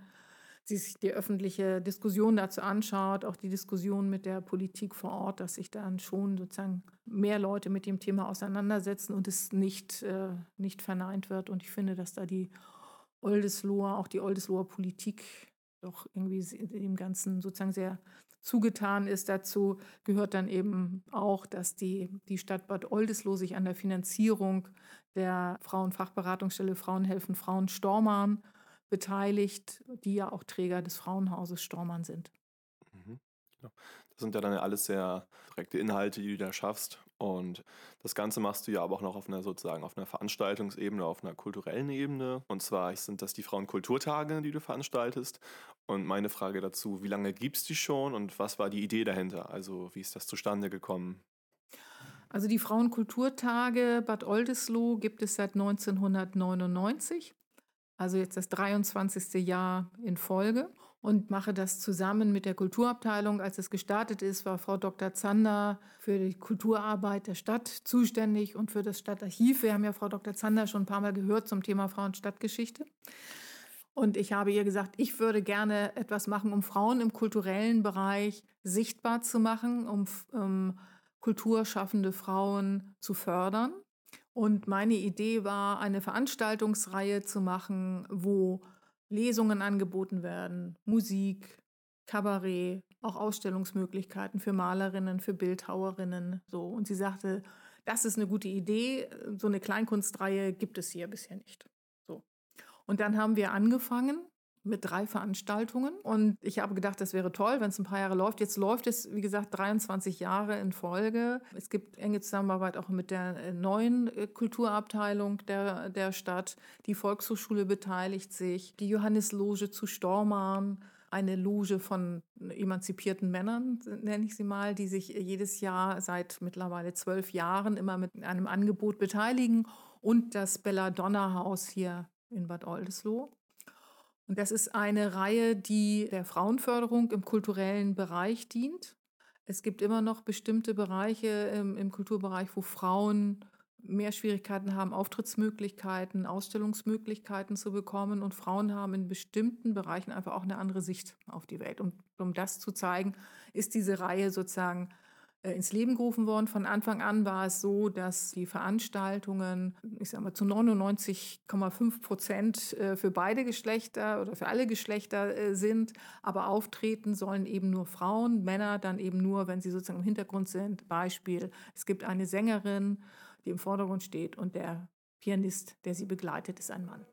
sich 0.64 0.94
die 0.98 1.12
öffentliche 1.12 1.82
Diskussion 1.82 2.36
dazu 2.36 2.62
anschaut, 2.62 3.24
auch 3.24 3.36
die 3.36 3.50
Diskussion 3.50 4.08
mit 4.08 4.24
der 4.24 4.40
Politik 4.40 4.94
vor 4.94 5.10
Ort, 5.10 5.40
dass 5.40 5.54
sich 5.54 5.70
dann 5.70 5.98
schon 5.98 6.38
sozusagen 6.38 6.82
mehr 7.04 7.38
Leute 7.38 7.68
mit 7.68 7.84
dem 7.84 8.00
Thema 8.00 8.28
auseinandersetzen 8.28 9.12
und 9.12 9.28
es 9.28 9.52
nicht, 9.52 10.02
äh, 10.02 10.30
nicht 10.56 10.80
verneint 10.80 11.28
wird. 11.28 11.50
Und 11.50 11.62
ich 11.62 11.70
finde, 11.70 11.94
dass 11.94 12.14
da 12.14 12.24
die 12.24 12.50
Oldesloher, 13.20 13.98
auch 13.98 14.08
die 14.08 14.20
Oldesloher 14.20 14.66
Politik 14.66 15.24
doch 15.82 16.06
irgendwie 16.14 16.40
dem 16.40 16.96
Ganzen 16.96 17.42
sozusagen 17.42 17.72
sehr 17.72 17.98
zugetan 18.44 19.06
ist. 19.08 19.28
Dazu 19.28 19.78
gehört 20.04 20.34
dann 20.34 20.48
eben 20.48 21.02
auch, 21.10 21.46
dass 21.46 21.74
die, 21.74 22.10
die 22.28 22.38
Stadt 22.38 22.66
Bad 22.68 22.92
Oldesloe 22.92 23.36
sich 23.36 23.56
an 23.56 23.64
der 23.64 23.74
Finanzierung 23.74 24.68
der 25.14 25.58
Frauenfachberatungsstelle 25.62 26.76
Frauen 26.76 27.04
helfen 27.04 27.34
Frauen 27.34 27.68
Stormann 27.68 28.42
beteiligt, 28.90 29.82
die 30.04 30.14
ja 30.14 30.30
auch 30.30 30.44
Träger 30.44 30.82
des 30.82 30.96
Frauenhauses 30.96 31.62
Stormann 31.62 32.04
sind. 32.04 32.30
Mhm. 32.92 33.18
Das 33.60 34.18
sind 34.18 34.34
ja 34.34 34.40
dann 34.40 34.52
alles 34.52 34.84
sehr 34.84 35.26
direkte 35.50 35.78
Inhalte, 35.78 36.20
die 36.20 36.36
du 36.36 36.36
da 36.36 36.52
schaffst. 36.52 37.03
Und 37.24 37.64
das 38.02 38.14
Ganze 38.14 38.38
machst 38.38 38.66
du 38.66 38.72
ja 38.72 38.82
aber 38.82 38.96
auch 38.96 39.00
noch 39.00 39.16
auf 39.16 39.28
einer 39.28 39.42
sozusagen 39.42 39.82
auf 39.82 39.96
einer 39.96 40.04
Veranstaltungsebene, 40.04 41.02
auf 41.02 41.24
einer 41.24 41.34
kulturellen 41.34 41.88
Ebene. 41.88 42.42
Und 42.48 42.62
zwar 42.62 42.94
sind 42.96 43.22
das 43.22 43.32
die 43.32 43.42
Frauenkulturtage, 43.42 44.42
die 44.42 44.50
du 44.50 44.60
veranstaltest. 44.60 45.40
Und 45.86 46.04
meine 46.04 46.28
Frage 46.28 46.60
dazu, 46.60 47.02
wie 47.02 47.08
lange 47.08 47.32
gibt 47.32 47.56
es 47.56 47.64
die 47.64 47.74
schon 47.74 48.12
und 48.12 48.38
was 48.38 48.58
war 48.58 48.68
die 48.68 48.82
Idee 48.82 49.04
dahinter? 49.04 49.50
Also 49.50 49.90
wie 49.94 50.02
ist 50.02 50.14
das 50.14 50.26
zustande 50.26 50.68
gekommen? 50.68 51.18
Also 52.28 52.46
die 52.46 52.58
Frauenkulturtage 52.58 54.02
Bad 54.04 54.24
Oldesloe 54.24 54.98
gibt 54.98 55.22
es 55.22 55.36
seit 55.36 55.54
1999, 55.54 57.34
also 57.96 58.18
jetzt 58.18 58.36
das 58.36 58.50
23. 58.50 59.46
Jahr 59.46 59.90
in 60.02 60.18
Folge 60.18 60.68
und 61.04 61.30
mache 61.30 61.52
das 61.52 61.80
zusammen 61.80 62.32
mit 62.32 62.46
der 62.46 62.54
Kulturabteilung. 62.54 63.42
Als 63.42 63.58
es 63.58 63.68
gestartet 63.68 64.22
ist, 64.22 64.46
war 64.46 64.56
Frau 64.56 64.78
Dr. 64.78 65.12
Zander 65.12 65.78
für 65.98 66.18
die 66.18 66.32
Kulturarbeit 66.32 67.26
der 67.26 67.34
Stadt 67.34 67.68
zuständig 67.68 68.56
und 68.56 68.70
für 68.70 68.82
das 68.82 69.00
Stadtarchiv. 69.00 69.62
Wir 69.62 69.74
haben 69.74 69.84
ja 69.84 69.92
Frau 69.92 70.08
Dr. 70.08 70.32
Zander 70.32 70.66
schon 70.66 70.84
ein 70.84 70.86
paar 70.86 71.02
Mal 71.02 71.12
gehört 71.12 71.46
zum 71.46 71.62
Thema 71.62 71.88
Frau- 71.88 72.06
und 72.06 72.16
Stadtgeschichte. 72.16 72.86
Und 73.92 74.16
ich 74.16 74.32
habe 74.32 74.50
ihr 74.50 74.64
gesagt, 74.64 74.94
ich 74.96 75.20
würde 75.20 75.42
gerne 75.42 75.94
etwas 75.94 76.26
machen, 76.26 76.54
um 76.54 76.62
Frauen 76.62 77.02
im 77.02 77.12
kulturellen 77.12 77.82
Bereich 77.82 78.42
sichtbar 78.62 79.20
zu 79.20 79.38
machen, 79.38 79.86
um, 79.86 80.06
um 80.32 80.78
kulturschaffende 81.20 82.12
Frauen 82.12 82.96
zu 83.00 83.12
fördern. 83.12 83.74
Und 84.32 84.68
meine 84.68 84.94
Idee 84.94 85.44
war, 85.44 85.80
eine 85.80 86.00
Veranstaltungsreihe 86.00 87.20
zu 87.20 87.42
machen, 87.42 88.06
wo 88.08 88.62
Lesungen 89.14 89.62
angeboten 89.62 90.22
werden, 90.22 90.76
Musik, 90.84 91.58
Kabarett, 92.06 92.82
auch 93.00 93.16
Ausstellungsmöglichkeiten 93.16 94.40
für 94.40 94.52
Malerinnen, 94.52 95.20
für 95.20 95.34
Bildhauerinnen. 95.34 96.42
So. 96.46 96.66
Und 96.66 96.86
sie 96.86 96.94
sagte, 96.94 97.42
das 97.84 98.04
ist 98.04 98.16
eine 98.16 98.26
gute 98.26 98.48
Idee. 98.48 99.08
So 99.36 99.46
eine 99.46 99.60
Kleinkunstreihe 99.60 100.52
gibt 100.52 100.78
es 100.78 100.90
hier 100.90 101.08
bisher 101.08 101.36
nicht. 101.36 101.64
Und 102.86 103.00
dann 103.00 103.16
haben 103.16 103.36
wir 103.36 103.52
angefangen 103.52 104.26
mit 104.64 104.84
drei 104.84 105.06
Veranstaltungen. 105.06 105.94
Und 106.02 106.36
ich 106.40 106.58
habe 106.58 106.74
gedacht, 106.74 107.00
das 107.00 107.12
wäre 107.12 107.30
toll, 107.32 107.60
wenn 107.60 107.68
es 107.68 107.78
ein 107.78 107.84
paar 107.84 108.00
Jahre 108.00 108.14
läuft. 108.14 108.40
Jetzt 108.40 108.56
läuft 108.56 108.86
es, 108.86 109.12
wie 109.14 109.20
gesagt, 109.20 109.56
23 109.56 110.20
Jahre 110.20 110.58
in 110.58 110.72
Folge. 110.72 111.40
Es 111.54 111.68
gibt 111.70 111.98
enge 111.98 112.20
Zusammenarbeit 112.20 112.76
auch 112.76 112.88
mit 112.88 113.10
der 113.10 113.36
äh, 113.36 113.52
neuen 113.52 114.08
äh, 114.16 114.26
Kulturabteilung 114.26 115.38
der, 115.46 115.90
der 115.90 116.12
Stadt. 116.12 116.56
Die 116.86 116.94
Volkshochschule 116.94 117.66
beteiligt 117.66 118.32
sich, 118.32 118.74
die 118.76 118.88
Johannesloge 118.88 119.70
zu 119.70 119.86
Stormarn, 119.86 120.78
eine 121.10 121.36
Loge 121.36 121.78
von 121.78 122.22
emanzipierten 122.40 123.30
Männern, 123.30 123.78
nenne 124.02 124.24
ich 124.24 124.34
sie 124.34 124.42
mal, 124.42 124.74
die 124.74 124.88
sich 124.88 125.08
jedes 125.08 125.60
Jahr 125.60 126.00
seit 126.00 126.38
mittlerweile 126.40 126.92
zwölf 126.92 127.32
Jahren 127.32 127.76
immer 127.76 127.98
mit 127.98 128.10
einem 128.24 128.48
Angebot 128.48 128.98
beteiligen. 128.98 129.68
Und 130.00 130.34
das 130.34 130.58
Belladonna-Haus 130.58 131.68
hier 131.68 132.08
in 132.30 132.48
Bad 132.48 132.66
Oldesloe. 132.66 133.28
Und 134.26 134.38
das 134.38 134.50
ist 134.50 134.74
eine 134.74 135.14
Reihe, 135.14 135.54
die 135.54 136.08
der 136.10 136.24
Frauenförderung 136.24 137.10
im 137.10 137.24
kulturellen 137.24 137.94
Bereich 137.94 138.48
dient. 138.48 138.96
Es 139.46 139.62
gibt 139.62 139.82
immer 139.82 140.00
noch 140.00 140.22
bestimmte 140.22 140.74
Bereiche 140.74 141.28
im, 141.28 141.76
im 141.76 141.90
Kulturbereich, 141.90 142.48
wo 142.54 142.62
Frauen 142.62 143.44
mehr 143.86 144.12
Schwierigkeiten 144.12 144.74
haben, 144.74 144.94
Auftrittsmöglichkeiten, 144.94 146.24
Ausstellungsmöglichkeiten 146.24 147.56
zu 147.56 147.70
bekommen. 147.70 148.22
Und 148.22 148.34
Frauen 148.34 148.72
haben 148.72 148.94
in 148.94 149.08
bestimmten 149.08 149.74
Bereichen 149.74 150.12
einfach 150.12 150.32
auch 150.32 150.42
eine 150.42 150.56
andere 150.56 150.80
Sicht 150.80 151.16
auf 151.26 151.46
die 151.46 151.60
Welt. 151.60 151.82
Und 151.82 151.92
um 152.18 152.32
das 152.32 152.58
zu 152.60 152.72
zeigen, 152.72 153.14
ist 153.52 153.74
diese 153.74 154.00
Reihe 154.00 154.30
sozusagen 154.30 154.88
ins 155.52 155.72
Leben 155.72 155.94
gerufen 155.94 156.26
worden. 156.26 156.46
Von 156.46 156.64
Anfang 156.64 157.02
an 157.02 157.24
war 157.24 157.46
es 157.46 157.60
so, 157.60 157.90
dass 157.90 158.30
die 158.30 158.46
Veranstaltungen, 158.46 159.76
ich 159.98 160.10
sage 160.10 160.24
mal 160.24 160.32
zu 160.32 160.44
99,5 160.44 162.00
Prozent 162.00 162.72
äh, 162.74 162.96
für 162.96 163.10
beide 163.10 163.44
Geschlechter 163.44 164.22
oder 164.22 164.36
für 164.36 164.46
alle 164.46 164.66
Geschlechter 164.66 165.36
äh, 165.36 165.54
sind, 165.54 165.92
aber 166.22 166.48
auftreten 166.48 167.14
sollen 167.14 167.44
eben 167.44 167.70
nur 167.70 167.84
Frauen, 167.84 168.44
Männer 168.44 168.78
dann 168.78 168.98
eben 168.98 169.18
nur, 169.18 169.46
wenn 169.46 169.60
sie 169.60 169.70
sozusagen 169.70 169.98
im 169.98 170.04
Hintergrund 170.04 170.48
sind. 170.48 170.88
Beispiel, 170.88 171.50
es 171.74 171.84
gibt 171.84 172.04
eine 172.04 172.26
Sängerin, 172.26 173.02
die 173.44 173.50
im 173.50 173.58
Vordergrund 173.58 174.02
steht 174.02 174.36
und 174.38 174.54
der 174.54 174.88
Pianist, 175.20 175.76
der 175.84 175.94
sie 175.94 176.06
begleitet, 176.06 176.58
ist 176.58 176.70
ein 176.70 176.86
Mann. 176.86 177.04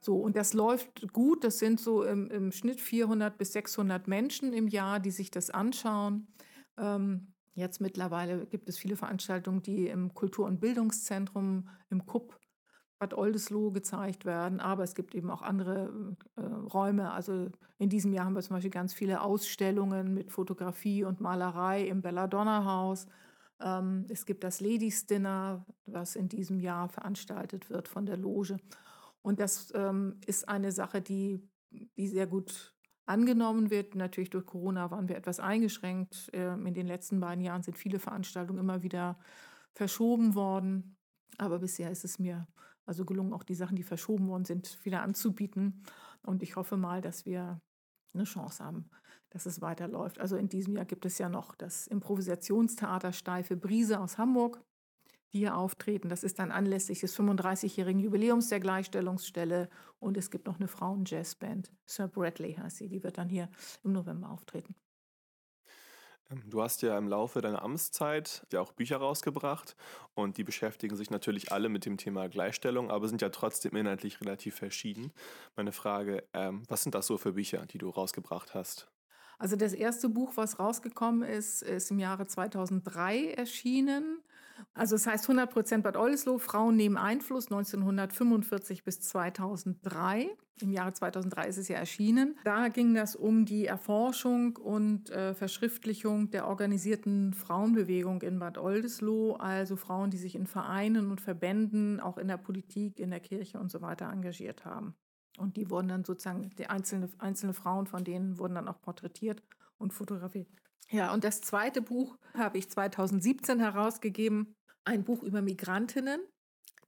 So, 0.00 0.16
und 0.16 0.36
das 0.36 0.54
läuft 0.54 1.12
gut. 1.12 1.44
Das 1.44 1.58
sind 1.58 1.78
so 1.78 2.04
im, 2.04 2.30
im 2.30 2.52
Schnitt 2.52 2.80
400 2.80 3.36
bis 3.36 3.52
600 3.52 4.08
Menschen 4.08 4.52
im 4.52 4.66
Jahr, 4.66 4.98
die 4.98 5.10
sich 5.10 5.30
das 5.30 5.50
anschauen. 5.50 6.26
Ähm, 6.78 7.28
Jetzt 7.60 7.80
mittlerweile 7.80 8.46
gibt 8.46 8.70
es 8.70 8.78
viele 8.78 8.96
Veranstaltungen, 8.96 9.60
die 9.60 9.86
im 9.86 10.14
Kultur- 10.14 10.46
und 10.46 10.60
Bildungszentrum 10.60 11.68
im 11.90 12.06
KUP 12.06 12.40
Bad 12.98 13.12
Oldesloe 13.14 13.70
gezeigt 13.72 14.24
werden, 14.24 14.60
aber 14.60 14.82
es 14.82 14.94
gibt 14.94 15.14
eben 15.14 15.30
auch 15.30 15.42
andere 15.42 16.16
äh, 16.36 16.40
Räume. 16.42 17.12
Also 17.12 17.50
in 17.78 17.90
diesem 17.90 18.12
Jahr 18.12 18.24
haben 18.24 18.34
wir 18.34 18.42
zum 18.42 18.56
Beispiel 18.56 18.70
ganz 18.70 18.94
viele 18.94 19.20
Ausstellungen 19.20 20.14
mit 20.14 20.32
Fotografie 20.32 21.04
und 21.04 21.20
Malerei 21.20 21.86
im 21.86 22.00
Belladonna 22.00 22.64
Haus. 22.64 23.06
Ähm, 23.60 24.06
es 24.08 24.24
gibt 24.24 24.42
das 24.42 24.60
Ladies 24.60 25.06
Dinner, 25.06 25.66
was 25.84 26.16
in 26.16 26.28
diesem 26.28 26.60
Jahr 26.60 26.88
veranstaltet 26.88 27.68
wird 27.68 27.88
von 27.88 28.06
der 28.06 28.16
Loge. 28.16 28.56
Und 29.22 29.38
das 29.38 29.70
ähm, 29.74 30.18
ist 30.26 30.48
eine 30.48 30.72
Sache, 30.72 31.02
die, 31.02 31.46
die 31.70 32.08
sehr 32.08 32.26
gut 32.26 32.74
angenommen 33.10 33.70
wird. 33.70 33.94
Natürlich 33.94 34.30
durch 34.30 34.46
Corona 34.46 34.90
waren 34.90 35.08
wir 35.08 35.16
etwas 35.16 35.40
eingeschränkt. 35.40 36.30
Ähm, 36.32 36.66
in 36.66 36.74
den 36.74 36.86
letzten 36.86 37.20
beiden 37.20 37.44
Jahren 37.44 37.62
sind 37.62 37.76
viele 37.76 37.98
Veranstaltungen 37.98 38.60
immer 38.60 38.82
wieder 38.82 39.18
verschoben 39.74 40.34
worden. 40.34 40.96
Aber 41.38 41.58
bisher 41.58 41.90
ist 41.90 42.04
es 42.04 42.18
mir 42.18 42.46
also 42.86 43.04
gelungen, 43.04 43.32
auch 43.32 43.44
die 43.44 43.54
Sachen, 43.54 43.76
die 43.76 43.82
verschoben 43.82 44.28
worden 44.28 44.44
sind, 44.44 44.78
wieder 44.84 45.02
anzubieten. 45.02 45.82
Und 46.22 46.42
ich 46.42 46.56
hoffe 46.56 46.76
mal, 46.76 47.00
dass 47.00 47.26
wir 47.26 47.60
eine 48.14 48.24
Chance 48.24 48.64
haben, 48.64 48.90
dass 49.30 49.46
es 49.46 49.60
weiterläuft. 49.60 50.18
Also 50.18 50.36
in 50.36 50.48
diesem 50.48 50.76
Jahr 50.76 50.84
gibt 50.84 51.04
es 51.04 51.18
ja 51.18 51.28
noch 51.28 51.54
das 51.54 51.86
Improvisationstheater 51.86 53.12
Steife 53.12 53.56
Brise 53.56 54.00
aus 54.00 54.18
Hamburg, 54.18 54.62
die 55.32 55.38
hier 55.38 55.56
auftreten. 55.56 56.08
Das 56.08 56.24
ist 56.24 56.38
dann 56.38 56.50
anlässlich 56.50 57.00
des 57.00 57.18
35-jährigen 57.18 58.00
Jubiläums 58.00 58.48
der 58.48 58.60
Gleichstellungsstelle. 58.60 59.68
Und 59.98 60.16
es 60.16 60.30
gibt 60.30 60.46
noch 60.46 60.56
eine 60.56 60.68
Frauen-Jazzband, 60.68 61.70
Sir 61.86 62.08
Bradley 62.08 62.54
heißt 62.54 62.78
sie, 62.78 62.88
die 62.88 63.02
wird 63.02 63.18
dann 63.18 63.28
hier 63.28 63.48
im 63.84 63.92
November 63.92 64.30
auftreten. 64.30 64.74
Ähm, 66.30 66.42
du 66.48 66.62
hast 66.62 66.82
ja 66.82 66.96
im 66.96 67.08
Laufe 67.08 67.40
deiner 67.40 67.62
Amtszeit 67.62 68.46
ja 68.52 68.60
auch 68.60 68.72
Bücher 68.72 68.98
rausgebracht 68.98 69.76
und 70.14 70.36
die 70.36 70.44
beschäftigen 70.44 70.96
sich 70.96 71.10
natürlich 71.10 71.52
alle 71.52 71.68
mit 71.68 71.84
dem 71.84 71.96
Thema 71.96 72.28
Gleichstellung, 72.28 72.90
aber 72.90 73.08
sind 73.08 73.22
ja 73.22 73.28
trotzdem 73.30 73.76
inhaltlich 73.76 74.20
relativ 74.20 74.54
verschieden. 74.54 75.12
Meine 75.56 75.72
Frage, 75.72 76.24
ähm, 76.32 76.62
was 76.68 76.82
sind 76.82 76.94
das 76.94 77.06
so 77.06 77.18
für 77.18 77.32
Bücher, 77.32 77.66
die 77.66 77.78
du 77.78 77.90
rausgebracht 77.90 78.54
hast? 78.54 78.90
Also 79.38 79.56
das 79.56 79.72
erste 79.72 80.10
Buch, 80.10 80.32
was 80.36 80.58
rausgekommen 80.58 81.22
ist, 81.22 81.62
ist 81.62 81.90
im 81.90 81.98
Jahre 81.98 82.26
2003 82.26 83.32
erschienen. 83.32 84.19
Also 84.74 84.96
es 84.96 85.06
heißt 85.06 85.28
100% 85.28 85.82
Bad 85.82 85.96
Oldesloe, 85.96 86.38
Frauen 86.38 86.76
nehmen 86.76 86.96
Einfluss 86.96 87.46
1945 87.46 88.84
bis 88.84 89.00
2003. 89.00 90.30
Im 90.60 90.72
Jahre 90.72 90.92
2003 90.92 91.48
ist 91.48 91.56
es 91.56 91.68
ja 91.68 91.76
erschienen. 91.76 92.38
Da 92.44 92.68
ging 92.68 92.94
das 92.94 93.16
um 93.16 93.44
die 93.44 93.66
Erforschung 93.66 94.56
und 94.56 95.10
äh, 95.10 95.34
Verschriftlichung 95.34 96.30
der 96.30 96.46
organisierten 96.46 97.34
Frauenbewegung 97.34 98.22
in 98.22 98.38
Bad 98.38 98.58
Oldesloe, 98.58 99.40
also 99.40 99.76
Frauen, 99.76 100.10
die 100.10 100.18
sich 100.18 100.34
in 100.34 100.46
Vereinen 100.46 101.10
und 101.10 101.20
Verbänden, 101.20 101.98
auch 102.00 102.18
in 102.18 102.28
der 102.28 102.36
Politik, 102.36 103.00
in 103.00 103.10
der 103.10 103.20
Kirche 103.20 103.58
und 103.58 103.70
so 103.70 103.80
weiter 103.80 104.10
engagiert 104.10 104.64
haben. 104.64 104.94
Und 105.38 105.56
die 105.56 105.70
wurden 105.70 105.88
dann 105.88 106.04
sozusagen, 106.04 106.50
die 106.58 106.66
einzelne, 106.66 107.08
einzelne 107.18 107.54
Frauen 107.54 107.86
von 107.86 108.04
denen 108.04 108.38
wurden 108.38 108.54
dann 108.54 108.68
auch 108.68 108.80
porträtiert 108.80 109.42
und 109.78 109.92
fotografiert. 109.92 110.48
Ja, 110.90 111.14
und 111.14 111.24
das 111.24 111.40
zweite 111.40 111.82
Buch 111.82 112.18
habe 112.34 112.58
ich 112.58 112.68
2017 112.68 113.60
herausgegeben, 113.60 114.56
ein 114.90 115.04
Buch 115.04 115.22
über 115.22 115.40
Migrantinnen, 115.40 116.20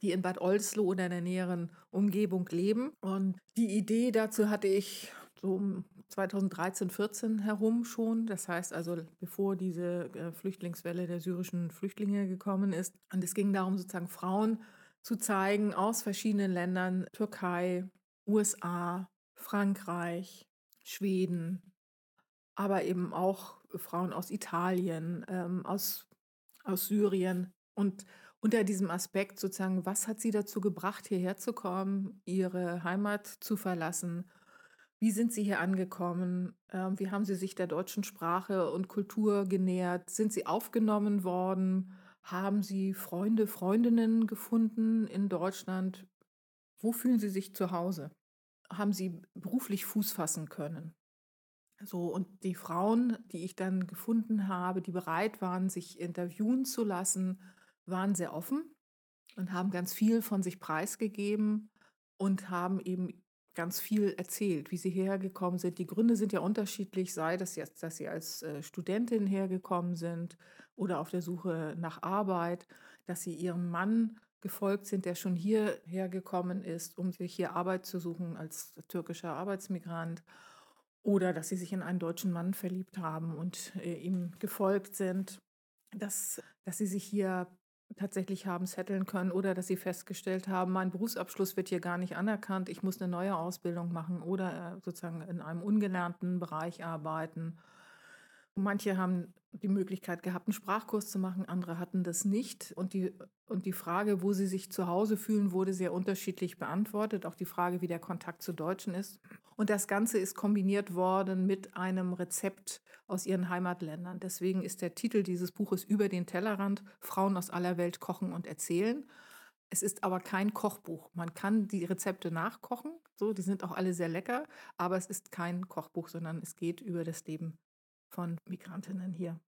die 0.03 0.11
in 0.11 0.23
Bad 0.23 0.41
Oldesloe 0.41 0.87
oder 0.87 1.05
in 1.05 1.13
der 1.13 1.21
näheren 1.21 1.71
Umgebung 1.91 2.49
leben. 2.51 2.93
Und 3.01 3.39
die 3.57 3.77
Idee 3.77 4.11
dazu 4.11 4.51
hatte 4.51 4.67
ich 4.67 5.13
so 5.41 5.55
um 5.55 5.85
2013, 6.09 6.91
14 6.91 7.39
herum 7.39 7.85
schon. 7.85 8.27
Das 8.27 8.49
heißt 8.49 8.73
also, 8.73 8.97
bevor 9.21 9.57
diese 9.57 10.11
äh, 10.15 10.33
Flüchtlingswelle 10.33 11.07
der 11.07 11.21
syrischen 11.21 11.71
Flüchtlinge 11.71 12.27
gekommen 12.27 12.73
ist. 12.73 12.95
Und 13.13 13.23
es 13.23 13.35
ging 13.35 13.53
darum, 13.53 13.79
sozusagen 13.79 14.09
Frauen 14.09 14.59
zu 15.03 15.17
zeigen 15.17 15.73
aus 15.73 16.03
verschiedenen 16.03 16.53
Ländern, 16.53 17.07
Türkei, 17.13 17.89
USA, 18.27 19.09
Frankreich, 19.35 20.49
Schweden, 20.85 21.73
aber 22.55 22.83
eben 22.85 23.13
auch 23.13 23.61
Frauen 23.77 24.13
aus 24.13 24.31
Italien, 24.31 25.25
ähm, 25.29 25.65
aus, 25.65 26.09
aus 26.65 26.87
Syrien. 26.87 27.53
Und 27.75 28.05
unter 28.41 28.64
diesem 28.64 28.91
Aspekt 28.91 29.38
sozusagen, 29.38 29.87
was 29.87 30.09
hat 30.09 30.21
sie 30.21 30.31
dazu 30.31 30.61
gebracht, 30.61 31.07
hierher 31.07 31.37
zu 31.37 31.52
kommen, 31.52 32.21
ihre 32.25 32.83
Heimat 32.85 33.26
zu 33.26 33.57
verlassen? 33.57 34.29
Wie 34.99 35.11
sind 35.11 35.33
sie 35.33 35.43
hier 35.43 35.61
angekommen? 35.61 36.55
Ähm, 36.71 36.99
wie 36.99 37.11
haben 37.11 37.25
sie 37.25 37.35
sich 37.35 37.55
der 37.55 37.67
deutschen 37.67 38.05
Sprache 38.05 38.71
und 38.71 38.88
Kultur 38.88 39.47
genähert? 39.47 40.11
Sind 40.11 40.33
sie 40.33 40.47
aufgenommen 40.47 41.25
worden? 41.25 41.93
Haben 42.23 42.62
sie 42.62 42.95
Freunde, 42.95 43.47
Freundinnen 43.47 44.26
gefunden 44.26 45.07
in 45.09 45.29
Deutschland? 45.29 46.07
Wo 46.81 46.93
fühlen 46.93 47.19
sie 47.19 47.31
sich 47.31 47.55
zu 47.55 47.71
Hause? 47.71 48.12
Haben 48.73 48.92
sie 48.92 49.20
beruflich 49.35 49.87
Fuß 49.87 50.12
fassen 50.12 50.49
können? 50.49 50.94
So, 51.85 52.07
und 52.07 52.44
die 52.44 52.55
Frauen, 52.55 53.18
die 53.33 53.44
ich 53.44 53.57
dann 53.57 53.87
gefunden 53.87 54.47
habe, 54.47 54.83
die 54.83 54.92
bereit 54.92 55.40
waren, 55.40 55.68
sich 55.68 55.99
interviewen 55.99 56.64
zu 56.64 56.85
lassen, 56.85 57.40
waren 57.87 58.14
sehr 58.14 58.35
offen 58.35 58.75
und 59.37 59.53
haben 59.53 59.71
ganz 59.71 59.95
viel 59.95 60.23
von 60.23 60.42
sich 60.42 60.61
preisgegeben 60.61 61.71
und 62.16 62.51
haben 62.51 62.81
eben 62.81 63.23
ganz 63.55 63.81
viel 63.81 64.14
erzählt, 64.16 64.71
wie 64.71 64.77
sie 64.77 64.90
hergekommen 64.90 65.59
sind. 65.59 65.79
Die 65.79 65.87
Gründe 65.87 66.16
sind 66.16 66.33
ja 66.33 66.40
unterschiedlich, 66.40 67.12
sei 67.12 67.37
das 67.37 67.57
jetzt, 67.57 67.83
dass 67.83 67.97
sie 67.97 68.09
als 68.09 68.42
äh, 68.42 68.62
Studentin 68.62 69.27
hergekommen 69.27 69.95
sind 69.95 70.38
oder 70.75 71.01
auf 71.01 71.11
der 71.11 71.23
Suche 71.23 71.75
nach 71.79 72.03
Arbeit, 72.03 72.66
dass 73.05 73.23
sie 73.23 73.35
ihrem 73.35 73.71
Mann 73.71 74.18
gefolgt 74.40 74.87
sind, 74.87 75.05
der 75.05 75.14
schon 75.14 75.37
hierher 75.37 76.09
gekommen 76.09 76.64
ist, 76.64 76.99
um 76.99 77.12
sich 77.12 77.35
hier 77.35 77.55
Arbeit 77.55 77.87
zu 77.87 77.99
suchen 77.99 78.37
als 78.37 78.75
türkischer 78.88 79.35
Arbeitsmigrant 79.35 80.23
oder 81.03 81.33
dass 81.33 81.49
sie 81.49 81.57
sich 81.57 81.73
in 81.73 81.83
einen 81.83 81.99
deutschen 81.99 82.33
Mann 82.33 82.55
verliebt 82.55 82.99
haben 82.99 83.37
und 83.37 83.73
äh, 83.77 83.95
ihm 83.95 84.33
gefolgt 84.38 84.97
sind, 84.97 85.40
dass, 85.97 86.42
dass 86.64 86.79
sie 86.79 86.87
sich 86.87 87.05
hier 87.05 87.47
tatsächlich 87.96 88.46
haben 88.46 88.66
setteln 88.66 89.07
können 89.07 89.31
oder 89.31 89.55
dass 89.55 89.66
sie 89.66 89.76
festgestellt 89.76 90.48
haben, 90.48 90.72
mein 90.72 90.90
Berufsabschluss 90.90 91.57
wird 91.57 91.68
hier 91.68 91.81
gar 91.81 91.98
nicht 91.98 92.16
anerkannt, 92.16 92.68
ich 92.68 92.83
muss 92.83 93.00
eine 93.00 93.11
neue 93.11 93.37
Ausbildung 93.37 93.92
machen 93.92 94.22
oder 94.22 94.76
äh, 94.76 94.81
sozusagen 94.81 95.22
in 95.22 95.40
einem 95.40 95.62
ungelernten 95.62 96.38
Bereich 96.38 96.85
arbeiten. 96.85 97.57
Manche 98.55 98.97
haben 98.97 99.33
die 99.53 99.69
Möglichkeit 99.69 100.23
gehabt, 100.23 100.49
einen 100.49 100.55
Sprachkurs 100.55 101.11
zu 101.11 101.19
machen, 101.19 101.45
andere 101.47 101.79
hatten 101.79 102.03
das 102.05 102.25
nicht. 102.25 102.73
Und 102.77 102.95
die, 102.95 103.12
und 103.47 103.67
die 103.67 103.73
Frage, 103.73 104.23
wo 104.23 104.33
sie 104.33 104.47
sich 104.47 104.73
zu 104.73 104.87
Hause 104.87 105.17
fühlen, 105.17 105.53
wurde 105.53 105.75
sehr 105.75 105.93
unterschiedlich 105.93 106.59
beantwortet. 106.59 107.27
Auch 107.27 107.35
die 107.35 107.45
Frage, 107.45 107.81
wie 107.81 107.87
der 107.87 107.99
Kontakt 107.99 108.43
zu 108.43 108.53
Deutschen 108.53 108.95
ist. 108.95 109.21
Und 109.57 109.69
das 109.69 109.87
Ganze 109.87 110.19
ist 110.19 110.35
kombiniert 110.35 110.95
worden 110.95 111.47
mit 111.47 111.77
einem 111.77 112.15
Rezept 112.15 112.83
aus 113.07 113.27
ihren 113.27 113.51
Heimatländern. 113.51 114.21
Deswegen 114.21 114.62
ist 114.62 114.81
der 114.81 114.95
Titel 114.95 115.23
dieses 115.23 115.53
Buches 115.53 115.85
Über 115.85 116.09
den 116.09 116.27
Tellerrand, 116.27 116.83
Frauen 117.01 117.37
aus 117.37 117.51
aller 117.51 117.77
Welt 117.77 118.01
kochen 118.01 118.33
und 118.33 118.47
erzählen. 118.47 119.07
Es 119.69 119.83
ist 119.83 120.05
aber 120.05 120.21
kein 120.21 120.55
Kochbuch. 120.55 121.11
Man 121.15 121.35
kann 121.35 121.69
die 121.69 121.85
Rezepte 121.85 122.31
nachkochen, 122.31 122.93
so, 123.15 123.33
die 123.33 123.43
sind 123.43 123.65
auch 123.65 123.73
alle 123.73 123.95
sehr 123.95 124.09
lecker, 124.09 124.45
aber 124.77 124.97
es 124.97 125.07
ist 125.07 125.33
kein 125.33 125.69
Kochbuch, 125.69 126.09
sondern 126.09 126.41
es 126.43 126.57
geht 126.57 126.81
über 126.81 127.05
das 127.05 127.25
Leben 127.27 127.59
von 128.12 128.37
Migrantinnen 128.46 129.12
hier. 129.12 129.40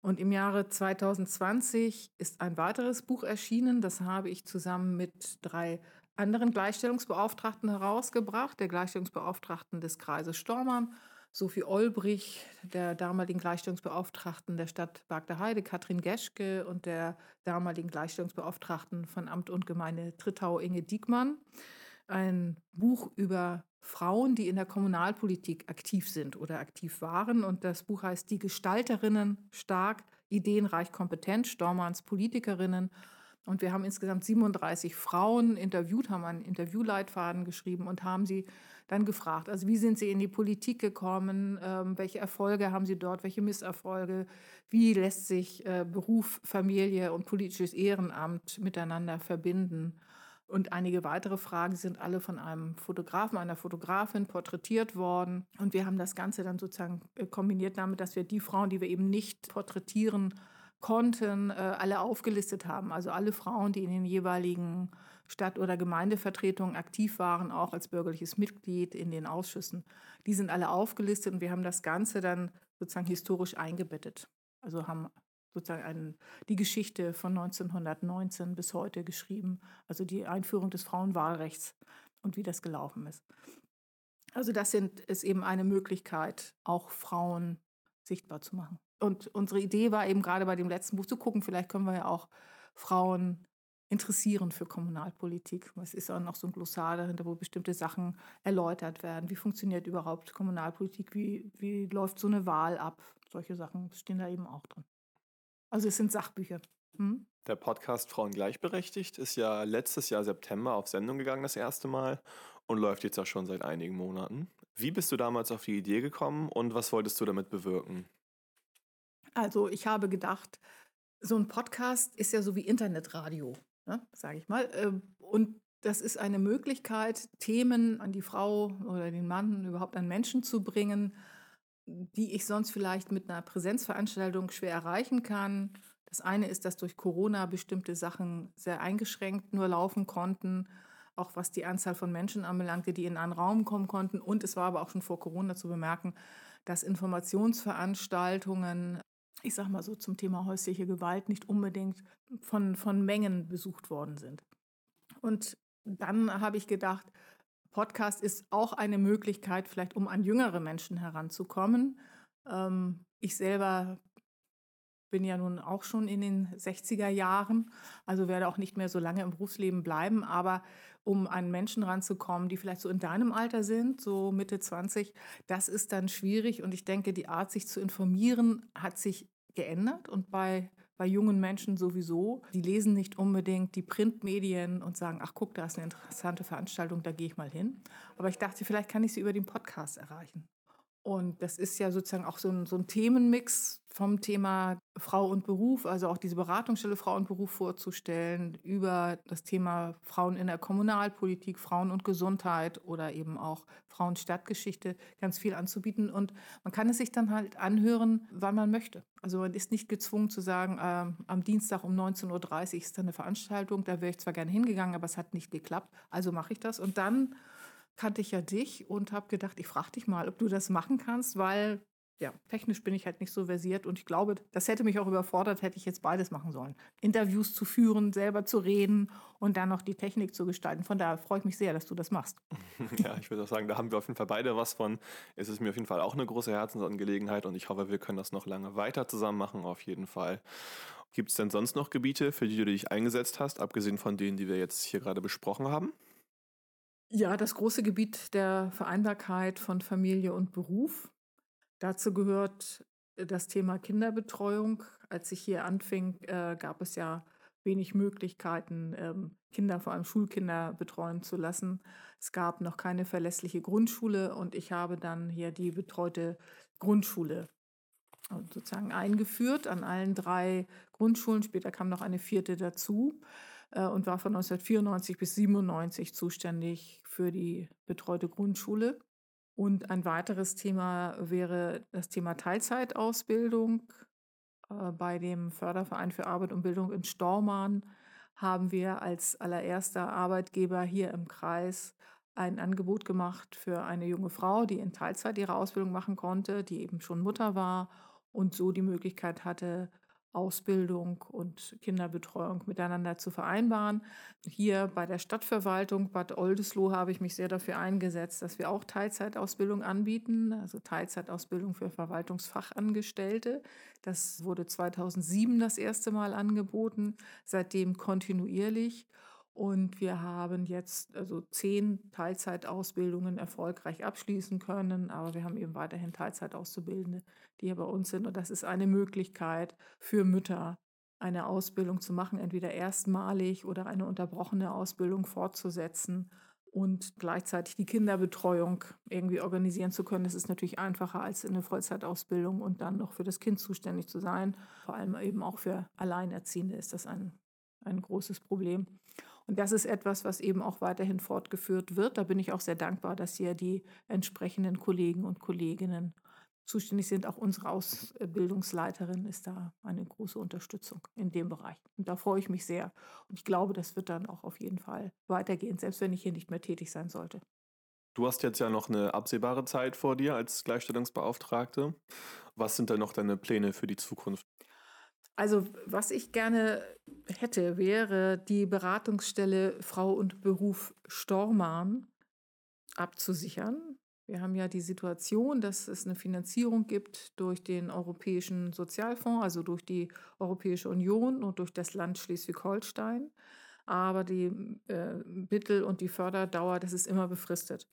Und 0.00 0.20
im 0.20 0.30
Jahre 0.30 0.68
2020 0.68 2.12
ist 2.18 2.40
ein 2.40 2.56
weiteres 2.56 3.02
Buch 3.02 3.24
erschienen. 3.24 3.80
Das 3.80 4.00
habe 4.00 4.30
ich 4.30 4.46
zusammen 4.46 4.96
mit 4.96 5.38
drei 5.42 5.80
anderen 6.14 6.52
Gleichstellungsbeauftragten 6.52 7.68
herausgebracht. 7.68 8.60
Der 8.60 8.68
Gleichstellungsbeauftragten 8.68 9.80
des 9.80 9.98
Kreises 9.98 10.36
Stormann, 10.36 10.94
Sophie 11.32 11.64
Olbrich, 11.64 12.46
der 12.62 12.94
damaligen 12.94 13.40
Gleichstellungsbeauftragten 13.40 14.56
der 14.56 14.68
Stadt 14.68 15.02
Bagdaheide, 15.08 15.62
Katrin 15.62 16.00
Geschke 16.00 16.64
und 16.66 16.86
der 16.86 17.18
damaligen 17.44 17.88
Gleichstellungsbeauftragten 17.88 19.06
von 19.06 19.28
Amt 19.28 19.50
und 19.50 19.66
Gemeinde 19.66 20.16
Trittau, 20.16 20.60
Inge 20.60 20.82
Diekmann. 20.82 21.36
Ein 22.06 22.56
Buch 22.72 23.10
über 23.16 23.64
Frauen, 23.86 24.34
die 24.34 24.48
in 24.48 24.56
der 24.56 24.66
Kommunalpolitik 24.66 25.68
aktiv 25.68 26.10
sind 26.10 26.36
oder 26.36 26.58
aktiv 26.58 27.00
waren. 27.00 27.44
Und 27.44 27.64
das 27.64 27.84
Buch 27.84 28.02
heißt 28.02 28.30
Die 28.30 28.38
Gestalterinnen 28.38 29.48
stark, 29.50 30.02
ideenreich, 30.28 30.92
kompetent, 30.92 31.46
Stormanns 31.46 32.02
Politikerinnen. 32.02 32.90
Und 33.44 33.62
wir 33.62 33.72
haben 33.72 33.84
insgesamt 33.84 34.24
37 34.24 34.96
Frauen 34.96 35.56
interviewt, 35.56 36.10
haben 36.10 36.24
einen 36.24 36.42
Interviewleitfaden 36.42 37.44
geschrieben 37.44 37.86
und 37.86 38.02
haben 38.02 38.26
sie 38.26 38.44
dann 38.88 39.04
gefragt, 39.04 39.48
also 39.48 39.66
wie 39.66 39.76
sind 39.76 39.98
sie 39.98 40.10
in 40.10 40.18
die 40.18 40.28
Politik 40.28 40.80
gekommen, 40.80 41.58
ähm, 41.62 41.96
welche 41.96 42.18
Erfolge 42.18 42.72
haben 42.72 42.86
sie 42.86 42.98
dort, 42.98 43.22
welche 43.22 43.42
Misserfolge, 43.42 44.26
wie 44.70 44.94
lässt 44.94 45.26
sich 45.26 45.64
äh, 45.64 45.84
Beruf, 45.84 46.40
Familie 46.44 47.12
und 47.12 47.24
politisches 47.24 47.72
Ehrenamt 47.72 48.58
miteinander 48.58 49.18
verbinden. 49.18 49.94
Und 50.48 50.72
einige 50.72 51.02
weitere 51.02 51.38
Fragen 51.38 51.74
sind 51.74 52.00
alle 52.00 52.20
von 52.20 52.38
einem 52.38 52.76
Fotografen, 52.76 53.36
einer 53.36 53.56
Fotografin 53.56 54.26
porträtiert 54.26 54.94
worden. 54.94 55.44
Und 55.58 55.74
wir 55.74 55.86
haben 55.86 55.98
das 55.98 56.14
Ganze 56.14 56.44
dann 56.44 56.58
sozusagen 56.58 57.00
äh, 57.16 57.26
kombiniert 57.26 57.78
damit, 57.78 58.00
dass 58.00 58.14
wir 58.14 58.24
die 58.24 58.40
Frauen, 58.40 58.70
die 58.70 58.80
wir 58.80 58.88
eben 58.88 59.10
nicht 59.10 59.48
porträtieren 59.48 60.34
konnten, 60.80 61.50
äh, 61.50 61.54
alle 61.54 62.00
aufgelistet 62.00 62.66
haben. 62.66 62.92
Also 62.92 63.10
alle 63.10 63.32
Frauen, 63.32 63.72
die 63.72 63.82
in 63.82 63.90
den 63.90 64.04
jeweiligen 64.04 64.90
Stadt- 65.26 65.58
oder 65.58 65.76
Gemeindevertretungen 65.76 66.76
aktiv 66.76 67.18
waren, 67.18 67.50
auch 67.50 67.72
als 67.72 67.88
bürgerliches 67.88 68.38
Mitglied 68.38 68.94
in 68.94 69.10
den 69.10 69.26
Ausschüssen. 69.26 69.84
Die 70.26 70.34
sind 70.34 70.50
alle 70.50 70.68
aufgelistet 70.68 71.34
und 71.34 71.40
wir 71.40 71.50
haben 71.50 71.64
das 71.64 71.82
Ganze 71.82 72.20
dann 72.20 72.52
sozusagen 72.78 73.06
historisch 73.06 73.56
eingebettet. 73.56 74.28
Also 74.60 74.86
haben 74.86 75.08
sozusagen 75.56 75.82
einen, 75.82 76.16
die 76.48 76.56
Geschichte 76.56 77.14
von 77.14 77.36
1919 77.36 78.54
bis 78.54 78.74
heute 78.74 79.04
geschrieben, 79.04 79.60
also 79.88 80.04
die 80.04 80.26
Einführung 80.26 80.70
des 80.70 80.82
Frauenwahlrechts 80.82 81.74
und 82.22 82.36
wie 82.36 82.42
das 82.42 82.62
gelaufen 82.62 83.06
ist. 83.06 83.24
Also 84.34 84.52
das 84.52 84.70
sind, 84.70 85.00
ist 85.00 85.24
eben 85.24 85.42
eine 85.42 85.64
Möglichkeit, 85.64 86.54
auch 86.62 86.90
Frauen 86.90 87.58
sichtbar 88.04 88.42
zu 88.42 88.54
machen. 88.54 88.78
Und 89.00 89.28
unsere 89.28 89.60
Idee 89.60 89.92
war 89.92 90.06
eben 90.06 90.22
gerade 90.22 90.44
bei 90.44 90.56
dem 90.56 90.68
letzten 90.68 90.96
Buch 90.96 91.06
zu 91.06 91.16
gucken, 91.16 91.42
vielleicht 91.42 91.70
können 91.70 91.84
wir 91.84 91.94
ja 91.94 92.04
auch 92.04 92.28
Frauen 92.74 93.46
interessieren 93.88 94.52
für 94.52 94.66
Kommunalpolitik. 94.66 95.72
Es 95.80 95.94
ist 95.94 96.10
auch 96.10 96.20
noch 96.20 96.34
so 96.34 96.48
ein 96.48 96.52
Glossar 96.52 96.96
dahinter, 96.96 97.24
wo 97.24 97.34
bestimmte 97.34 97.72
Sachen 97.72 98.18
erläutert 98.42 99.02
werden. 99.02 99.30
Wie 99.30 99.36
funktioniert 99.36 99.86
überhaupt 99.86 100.34
Kommunalpolitik? 100.34 101.14
Wie, 101.14 101.50
wie 101.56 101.86
läuft 101.86 102.18
so 102.18 102.26
eine 102.26 102.44
Wahl 102.46 102.78
ab? 102.78 103.02
Solche 103.30 103.56
Sachen 103.56 103.92
stehen 103.94 104.18
da 104.18 104.28
eben 104.28 104.46
auch 104.46 104.66
drin. 104.66 104.84
Also 105.70 105.88
es 105.88 105.96
sind 105.96 106.12
Sachbücher. 106.12 106.60
Hm? 106.96 107.26
Der 107.46 107.56
Podcast 107.56 108.10
Frauen 108.10 108.32
gleichberechtigt 108.32 109.18
ist 109.18 109.36
ja 109.36 109.62
letztes 109.62 110.10
Jahr 110.10 110.24
September 110.24 110.74
auf 110.74 110.88
Sendung 110.88 111.18
gegangen 111.18 111.42
das 111.42 111.56
erste 111.56 111.86
Mal 111.86 112.20
und 112.66 112.78
läuft 112.78 113.04
jetzt 113.04 113.18
auch 113.18 113.26
schon 113.26 113.46
seit 113.46 113.62
einigen 113.62 113.94
Monaten. 113.94 114.50
Wie 114.74 114.90
bist 114.90 115.12
du 115.12 115.16
damals 115.16 115.52
auf 115.52 115.64
die 115.64 115.78
Idee 115.78 116.00
gekommen 116.00 116.48
und 116.48 116.74
was 116.74 116.92
wolltest 116.92 117.20
du 117.20 117.24
damit 117.24 117.48
bewirken? 117.48 118.08
Also 119.34 119.68
ich 119.68 119.86
habe 119.86 120.08
gedacht, 120.08 120.58
so 121.20 121.36
ein 121.36 121.48
Podcast 121.48 122.16
ist 122.16 122.32
ja 122.32 122.42
so 122.42 122.56
wie 122.56 122.66
Internetradio, 122.66 123.54
ne, 123.86 124.06
sage 124.12 124.38
ich 124.38 124.48
mal. 124.48 124.68
Ähm, 124.74 125.14
und 125.18 125.60
das 125.82 126.00
ist 126.00 126.18
eine 126.18 126.38
Möglichkeit, 126.38 127.28
Themen 127.38 128.00
an 128.00 128.12
die 128.12 128.22
Frau 128.22 128.72
oder 128.86 129.10
den 129.10 129.26
Mann, 129.26 129.64
überhaupt 129.64 129.96
an 129.96 130.08
Menschen 130.08 130.42
zu 130.42 130.64
bringen, 130.64 131.14
die 131.86 132.34
ich 132.34 132.46
sonst 132.46 132.70
vielleicht 132.70 133.12
mit 133.12 133.30
einer 133.30 133.42
Präsenzveranstaltung 133.42 134.50
schwer 134.50 134.72
erreichen 134.72 135.22
kann. 135.22 135.70
Das 136.06 136.20
eine 136.20 136.48
ist, 136.48 136.64
dass 136.64 136.76
durch 136.76 136.96
Corona 136.96 137.46
bestimmte 137.46 137.94
Sachen 137.96 138.52
sehr 138.56 138.80
eingeschränkt 138.80 139.54
nur 139.54 139.68
laufen 139.68 140.06
konnten, 140.06 140.68
auch 141.14 141.36
was 141.36 141.50
die 141.50 141.64
Anzahl 141.64 141.94
von 141.94 142.12
Menschen 142.12 142.44
anbelangte, 142.44 142.92
die 142.92 143.06
in 143.06 143.16
einen 143.16 143.32
Raum 143.32 143.64
kommen 143.64 143.86
konnten. 143.86 144.20
Und 144.20 144.44
es 144.44 144.56
war 144.56 144.64
aber 144.64 144.82
auch 144.82 144.90
schon 144.90 145.02
vor 145.02 145.20
Corona 145.20 145.54
zu 145.54 145.68
bemerken, 145.68 146.14
dass 146.64 146.82
Informationsveranstaltungen 146.82 149.00
ich 149.46 149.54
sag 149.54 149.68
mal 149.68 149.82
so, 149.82 149.94
zum 149.94 150.16
Thema 150.16 150.44
häusliche 150.44 150.86
Gewalt 150.86 151.28
nicht 151.28 151.48
unbedingt 151.48 152.02
von, 152.40 152.74
von 152.74 153.04
Mengen 153.04 153.48
besucht 153.48 153.90
worden 153.90 154.16
sind. 154.16 154.42
Und 155.20 155.56
dann 155.84 156.40
habe 156.40 156.56
ich 156.56 156.66
gedacht, 156.66 157.06
Podcast 157.76 158.22
ist 158.22 158.46
auch 158.48 158.72
eine 158.72 158.96
Möglichkeit, 158.96 159.68
vielleicht 159.68 159.96
um 159.96 160.08
an 160.08 160.22
jüngere 160.22 160.60
Menschen 160.60 160.96
heranzukommen. 160.96 162.00
Ähm, 162.50 163.04
ich 163.20 163.36
selber 163.36 163.98
bin 165.10 165.24
ja 165.24 165.36
nun 165.36 165.58
auch 165.58 165.82
schon 165.82 166.08
in 166.08 166.22
den 166.22 166.48
60er 166.56 167.08
Jahren, 167.08 167.70
also 168.06 168.28
werde 168.28 168.48
auch 168.48 168.56
nicht 168.56 168.78
mehr 168.78 168.88
so 168.88 168.98
lange 168.98 169.20
im 169.20 169.28
Berufsleben 169.28 169.82
bleiben, 169.82 170.24
aber 170.24 170.62
um 171.04 171.26
an 171.26 171.50
Menschen 171.50 171.82
ranzukommen, 171.82 172.48
die 172.48 172.56
vielleicht 172.56 172.80
so 172.80 172.88
in 172.88 172.98
deinem 172.98 173.30
Alter 173.30 173.62
sind, 173.62 174.00
so 174.00 174.32
Mitte 174.32 174.58
20, 174.58 175.12
das 175.46 175.68
ist 175.68 175.92
dann 175.92 176.08
schwierig. 176.08 176.62
Und 176.62 176.72
ich 176.72 176.86
denke, 176.86 177.12
die 177.12 177.28
Art, 177.28 177.50
sich 177.50 177.68
zu 177.68 177.80
informieren, 177.80 178.70
hat 178.74 178.96
sich 178.96 179.28
geändert. 179.54 180.08
Und 180.08 180.30
bei, 180.30 180.70
bei 180.96 181.06
jungen 181.06 181.40
Menschen 181.40 181.76
sowieso. 181.76 182.42
Die 182.54 182.62
lesen 182.62 182.92
nicht 182.92 183.18
unbedingt 183.18 183.74
die 183.76 183.82
Printmedien 183.82 184.82
und 184.82 184.96
sagen, 184.96 185.20
ach 185.22 185.32
guck, 185.34 185.54
da 185.54 185.66
ist 185.66 185.76
eine 185.76 185.84
interessante 185.84 186.44
Veranstaltung, 186.44 187.02
da 187.02 187.12
gehe 187.12 187.26
ich 187.26 187.36
mal 187.36 187.50
hin. 187.50 187.82
Aber 188.16 188.28
ich 188.28 188.38
dachte, 188.38 188.64
vielleicht 188.64 188.88
kann 188.88 189.04
ich 189.04 189.12
sie 189.12 189.20
über 189.20 189.32
den 189.32 189.44
Podcast 189.44 189.98
erreichen. 189.98 190.48
Und 191.06 191.40
das 191.40 191.56
ist 191.56 191.78
ja 191.78 191.92
sozusagen 191.92 192.24
auch 192.24 192.38
so 192.38 192.48
ein, 192.48 192.66
so 192.66 192.74
ein 192.74 192.88
Themenmix 192.88 193.80
vom 193.86 194.20
Thema 194.20 194.76
Frau 194.96 195.28
und 195.28 195.44
Beruf, 195.44 195.86
also 195.86 196.08
auch 196.08 196.18
diese 196.18 196.34
Beratungsstelle 196.34 196.96
Frau 196.96 197.14
und 197.14 197.28
Beruf 197.28 197.52
vorzustellen, 197.52 198.58
über 198.64 199.16
das 199.28 199.44
Thema 199.44 199.94
Frauen 200.02 200.34
in 200.34 200.48
der 200.48 200.58
Kommunalpolitik, 200.58 201.60
Frauen 201.60 201.92
und 201.92 202.02
Gesundheit 202.02 202.84
oder 202.84 203.12
eben 203.12 203.38
auch 203.38 203.66
Frauenstadtgeschichte 203.86 204.96
ganz 205.20 205.38
viel 205.38 205.54
anzubieten. 205.54 206.10
Und 206.10 206.34
man 206.64 206.72
kann 206.72 206.88
es 206.88 206.98
sich 206.98 207.12
dann 207.12 207.30
halt 207.30 207.56
anhören, 207.56 208.26
wann 208.32 208.56
man 208.56 208.72
möchte. 208.72 209.04
Also 209.22 209.38
man 209.38 209.54
ist 209.54 209.70
nicht 209.70 209.88
gezwungen 209.88 210.28
zu 210.28 210.40
sagen, 210.40 210.78
äh, 210.78 211.22
am 211.28 211.44
Dienstag 211.44 211.84
um 211.84 211.94
19.30 211.94 212.32
Uhr 212.74 212.82
ist 212.82 212.98
da 212.98 213.02
eine 213.02 213.12
Veranstaltung, 213.12 213.84
da 213.84 214.00
wäre 214.00 214.10
ich 214.10 214.18
zwar 214.18 214.32
gerne 214.32 214.50
hingegangen, 214.50 214.96
aber 214.96 215.04
es 215.04 215.16
hat 215.16 215.34
nicht 215.34 215.52
geklappt, 215.52 215.88
also 216.10 216.32
mache 216.32 216.52
ich 216.52 216.58
das. 216.58 216.80
Und 216.80 216.98
dann 216.98 217.36
kannte 217.96 218.20
ich 218.20 218.30
ja 218.30 218.40
dich 218.42 218.88
und 218.90 219.12
habe 219.12 219.28
gedacht, 219.28 219.58
ich 219.58 219.66
frage 219.66 219.92
dich 219.92 220.06
mal, 220.06 220.28
ob 220.28 220.38
du 220.38 220.48
das 220.48 220.70
machen 220.70 220.98
kannst, 220.98 221.36
weil 221.36 221.80
ja, 222.18 222.32
technisch 222.48 222.82
bin 222.82 222.94
ich 222.94 223.04
halt 223.04 223.20
nicht 223.20 223.30
so 223.30 223.44
versiert 223.44 223.86
und 223.86 223.98
ich 223.98 224.06
glaube, 224.06 224.36
das 224.52 224.68
hätte 224.68 224.84
mich 224.84 224.98
auch 224.98 225.06
überfordert, 225.06 225.60
hätte 225.60 225.76
ich 225.76 225.84
jetzt 225.84 226.00
beides 226.00 226.30
machen 226.30 226.50
sollen. 226.50 226.74
Interviews 227.02 227.52
zu 227.52 227.66
führen, 227.66 228.12
selber 228.14 228.46
zu 228.46 228.58
reden 228.58 229.10
und 229.38 229.58
dann 229.58 229.68
noch 229.68 229.82
die 229.82 229.96
Technik 229.96 230.34
zu 230.34 230.46
gestalten. 230.46 230.82
Von 230.82 230.96
daher 230.96 231.18
freue 231.18 231.40
ich 231.40 231.44
mich 231.44 231.58
sehr, 231.58 231.74
dass 231.74 231.84
du 231.84 231.94
das 231.94 232.10
machst. 232.10 232.38
Ja, 232.98 233.16
ich 233.18 233.30
würde 233.30 233.42
auch 233.42 233.48
sagen, 233.48 233.68
da 233.68 233.76
haben 233.76 233.90
wir 233.90 233.98
auf 233.98 234.06
jeden 234.06 234.16
Fall 234.16 234.26
beide 234.26 234.56
was 234.56 234.74
von. 234.74 234.98
Es 235.34 235.48
ist 235.48 235.60
mir 235.60 235.70
auf 235.70 235.76
jeden 235.76 235.86
Fall 235.86 236.00
auch 236.00 236.14
eine 236.14 236.24
große 236.24 236.50
Herzensangelegenheit 236.52 237.44
und 237.44 237.54
ich 237.54 237.68
hoffe, 237.68 237.90
wir 237.90 237.98
können 237.98 238.16
das 238.16 238.32
noch 238.32 238.46
lange 238.46 238.76
weiter 238.76 239.06
zusammen 239.08 239.38
machen, 239.38 239.64
auf 239.64 239.82
jeden 239.82 240.06
Fall. 240.06 240.40
Gibt 241.12 241.30
es 241.30 241.36
denn 241.36 241.50
sonst 241.50 241.76
noch 241.76 241.90
Gebiete, 241.90 242.32
für 242.32 242.48
die 242.48 242.56
du 242.56 242.64
dich 242.64 242.90
eingesetzt 242.90 243.40
hast, 243.40 243.60
abgesehen 243.60 243.98
von 243.98 244.16
denen, 244.16 244.36
die 244.36 244.48
wir 244.48 244.58
jetzt 244.58 244.82
hier 244.84 245.00
gerade 245.00 245.20
besprochen 245.20 245.68
haben? 245.68 245.92
Ja, 247.10 247.36
das 247.36 247.54
große 247.54 247.82
Gebiet 247.82 248.34
der 248.34 248.70
Vereinbarkeit 248.72 249.58
von 249.60 249.80
Familie 249.80 250.34
und 250.34 250.52
Beruf. 250.52 251.12
Dazu 251.78 252.12
gehört 252.12 252.84
äh, 253.16 253.26
das 253.26 253.46
Thema 253.46 253.78
Kinderbetreuung. 253.78 254.82
Als 255.08 255.30
ich 255.30 255.40
hier 255.40 255.64
anfing, 255.64 256.18
äh, 256.22 256.56
gab 256.58 256.82
es 256.82 256.96
ja 256.96 257.24
wenig 257.62 257.94
Möglichkeiten, 257.94 258.94
ähm, 258.98 259.36
Kinder, 259.52 259.78
vor 259.80 259.92
allem 259.92 260.04
Schulkinder, 260.04 260.74
betreuen 260.74 261.22
zu 261.22 261.36
lassen. 261.36 261.80
Es 262.18 262.32
gab 262.32 262.60
noch 262.60 262.76
keine 262.76 263.04
verlässliche 263.04 263.60
Grundschule 263.60 264.34
und 264.34 264.54
ich 264.54 264.72
habe 264.72 264.96
dann 264.96 265.30
hier 265.30 265.52
die 265.52 265.70
betreute 265.70 266.38
Grundschule 266.80 267.48
äh, 268.30 268.34
sozusagen 268.52 268.92
eingeführt 268.92 269.68
an 269.68 269.84
allen 269.84 270.14
drei 270.14 270.66
Grundschulen. 270.92 271.44
Später 271.44 271.70
kam 271.70 271.88
noch 271.88 272.00
eine 272.00 272.18
vierte 272.18 272.56
dazu. 272.56 273.20
Äh, 273.70 273.86
und 273.86 274.06
war 274.06 274.18
von 274.18 274.34
1994 274.34 275.18
bis 275.18 275.34
97 275.34 276.14
zuständig 276.14 277.00
für 277.04 277.30
die 277.30 277.68
betreute 277.86 278.28
Grundschule. 278.28 278.98
Und 279.54 279.90
ein 279.90 280.04
weiteres 280.04 280.54
Thema 280.54 281.16
wäre 281.18 281.86
das 281.92 282.08
Thema 282.08 282.34
Teilzeitausbildung. 282.34 283.82
Äh, 284.70 284.92
bei 284.92 285.18
dem 285.18 285.50
Förderverein 285.50 286.12
für 286.12 286.26
Arbeit 286.26 286.52
und 286.52 286.62
Bildung 286.62 286.92
in 286.92 287.04
Stormarn 287.04 287.84
haben 288.34 288.70
wir 288.70 289.00
als 289.00 289.40
allererster 289.40 290.12
Arbeitgeber 290.12 290.82
hier 290.82 291.10
im 291.12 291.26
Kreis 291.26 291.94
ein 292.34 292.58
Angebot 292.58 293.06
gemacht 293.06 293.56
für 293.56 293.82
eine 293.84 294.04
junge 294.04 294.28
Frau, 294.28 294.66
die 294.66 294.78
in 294.78 294.92
Teilzeit 294.92 295.38
ihre 295.38 295.54
Ausbildung 295.54 295.90
machen 295.90 296.16
konnte, 296.16 296.62
die 296.62 296.82
eben 296.82 297.00
schon 297.00 297.20
Mutter 297.20 297.54
war 297.54 297.88
und 298.32 298.54
so 298.54 298.72
die 298.72 298.82
Möglichkeit 298.82 299.46
hatte, 299.46 299.90
Ausbildung 300.36 301.24
und 301.30 301.76
Kinderbetreuung 301.80 302.62
miteinander 302.66 303.16
zu 303.16 303.30
vereinbaren. 303.30 304.02
Hier 304.46 304.90
bei 304.94 305.06
der 305.06 305.18
Stadtverwaltung 305.18 306.10
Bad 306.10 306.36
Oldesloe 306.36 306.94
habe 306.94 307.10
ich 307.10 307.20
mich 307.20 307.34
sehr 307.34 307.48
dafür 307.48 307.78
eingesetzt, 307.78 308.42
dass 308.42 308.58
wir 308.58 308.70
auch 308.70 308.84
Teilzeitausbildung 308.84 309.82
anbieten, 309.82 310.52
also 310.52 310.78
Teilzeitausbildung 310.78 311.74
für 311.74 311.88
Verwaltungsfachangestellte. 311.88 313.62
Das 314.02 314.44
wurde 314.44 314.66
2007 314.66 315.58
das 315.58 315.78
erste 315.78 316.10
Mal 316.10 316.34
angeboten, 316.34 317.16
seitdem 317.44 317.96
kontinuierlich. 317.96 319.06
Und 319.56 320.02
wir 320.02 320.20
haben 320.20 320.66
jetzt 320.66 321.16
also 321.16 321.40
zehn 321.50 322.10
Teilzeitausbildungen 322.10 323.38
erfolgreich 323.38 324.04
abschließen 324.04 324.58
können, 324.58 325.10
aber 325.10 325.32
wir 325.32 325.44
haben 325.44 325.56
eben 325.56 325.74
weiterhin 325.74 326.12
Teilzeitauszubildende, 326.12 327.22
die 327.60 327.66
hier 327.68 327.76
bei 327.76 327.84
uns 327.84 328.10
sind. 328.10 328.26
Und 328.26 328.36
das 328.36 328.50
ist 328.50 328.64
eine 328.64 328.86
Möglichkeit 328.86 329.74
für 329.98 330.24
Mütter, 330.24 330.76
eine 331.18 331.46
Ausbildung 331.46 332.02
zu 332.02 332.12
machen, 332.12 332.38
entweder 332.38 332.70
erstmalig 332.72 333.64
oder 333.64 333.86
eine 333.86 334.04
unterbrochene 334.04 334.74
Ausbildung 334.74 335.24
fortzusetzen 335.24 336.30
und 336.66 337.14
gleichzeitig 337.18 337.76
die 337.76 337.86
Kinderbetreuung 337.86 338.84
irgendwie 339.08 339.40
organisieren 339.40 339.90
zu 339.90 340.04
können. 340.04 340.24
Das 340.24 340.34
ist 340.34 340.50
natürlich 340.50 340.78
einfacher 340.78 341.22
als 341.22 341.44
in 341.44 341.54
eine 341.54 341.62
Vollzeitausbildung 341.62 342.60
und 342.60 342.82
dann 342.82 342.98
noch 342.98 343.12
für 343.12 343.24
das 343.24 343.40
Kind 343.40 343.58
zuständig 343.58 344.06
zu 344.06 344.20
sein. 344.20 344.54
Vor 344.84 344.96
allem 344.96 345.16
eben 345.16 345.42
auch 345.42 345.58
für 345.58 345.88
Alleinerziehende 345.96 346.76
ist 346.76 346.92
das 346.92 347.06
ein, 347.06 347.32
ein 347.86 348.02
großes 348.02 348.40
Problem. 348.40 348.86
Und 349.46 349.58
das 349.58 349.72
ist 349.72 349.86
etwas, 349.86 350.24
was 350.24 350.40
eben 350.40 350.60
auch 350.60 350.80
weiterhin 350.80 351.20
fortgeführt 351.20 351.96
wird. 351.96 352.18
Da 352.18 352.24
bin 352.24 352.38
ich 352.38 352.52
auch 352.52 352.60
sehr 352.60 352.74
dankbar, 352.74 353.14
dass 353.14 353.36
hier 353.36 353.54
die 353.54 353.84
entsprechenden 354.08 354.78
Kollegen 354.78 355.24
und 355.24 355.38
Kolleginnen 355.38 356.14
zuständig 356.66 357.06
sind. 357.06 357.26
Auch 357.26 357.36
unsere 357.36 357.68
Ausbildungsleiterin 357.68 359.24
ist 359.24 359.46
da 359.46 359.72
eine 359.82 360.04
große 360.04 360.38
Unterstützung 360.38 361.06
in 361.14 361.30
dem 361.30 361.48
Bereich. 361.48 361.76
Und 361.96 362.08
da 362.08 362.16
freue 362.16 362.40
ich 362.40 362.48
mich 362.48 362.66
sehr. 362.66 362.92
Und 363.28 363.38
ich 363.38 363.44
glaube, 363.44 363.72
das 363.72 363.96
wird 363.96 364.08
dann 364.08 364.26
auch 364.26 364.42
auf 364.42 364.60
jeden 364.60 364.78
Fall 364.78 365.12
weitergehen, 365.28 365.78
selbst 365.78 366.00
wenn 366.00 366.12
ich 366.12 366.22
hier 366.22 366.32
nicht 366.32 366.50
mehr 366.50 366.60
tätig 366.60 366.90
sein 366.90 367.08
sollte. 367.08 367.40
Du 368.14 368.26
hast 368.26 368.42
jetzt 368.42 368.58
ja 368.58 368.70
noch 368.70 368.88
eine 368.88 369.12
absehbare 369.14 369.64
Zeit 369.64 369.94
vor 369.94 370.16
dir 370.16 370.34
als 370.34 370.64
Gleichstellungsbeauftragte. 370.64 371.94
Was 372.54 372.74
sind 372.74 372.90
denn 372.90 372.98
noch 372.98 373.12
deine 373.12 373.36
Pläne 373.36 373.72
für 373.74 373.86
die 373.86 373.96
Zukunft? 373.96 374.46
Also 375.36 375.66
was 375.84 376.10
ich 376.10 376.32
gerne 376.32 376.82
hätte, 377.26 377.76
wäre 377.76 378.38
die 378.38 378.66
Beratungsstelle 378.66 379.76
Frau 379.80 380.12
und 380.12 380.40
Beruf 380.40 380.94
Stormarn 381.06 382.08
abzusichern. 382.96 383.98
Wir 384.26 384.40
haben 384.40 384.56
ja 384.56 384.66
die 384.66 384.80
Situation, 384.80 385.60
dass 385.60 385.86
es 385.86 386.04
eine 386.04 386.16
Finanzierung 386.16 386.86
gibt 386.86 387.38
durch 387.38 387.62
den 387.62 387.90
Europäischen 387.90 388.72
Sozialfonds, 388.72 389.44
also 389.44 389.62
durch 389.62 389.84
die 389.84 390.08
Europäische 390.40 390.88
Union 390.88 391.44
und 391.44 391.60
durch 391.60 391.72
das 391.72 391.94
Land 391.94 392.18
Schleswig-Holstein. 392.18 393.30
Aber 393.84 394.24
die 394.24 394.50
äh, 394.88 395.14
Mittel 395.50 395.84
und 395.84 396.00
die 396.00 396.08
Förderdauer, 396.08 396.80
das 396.80 396.92
ist 396.92 397.06
immer 397.06 397.28
befristet. 397.28 397.86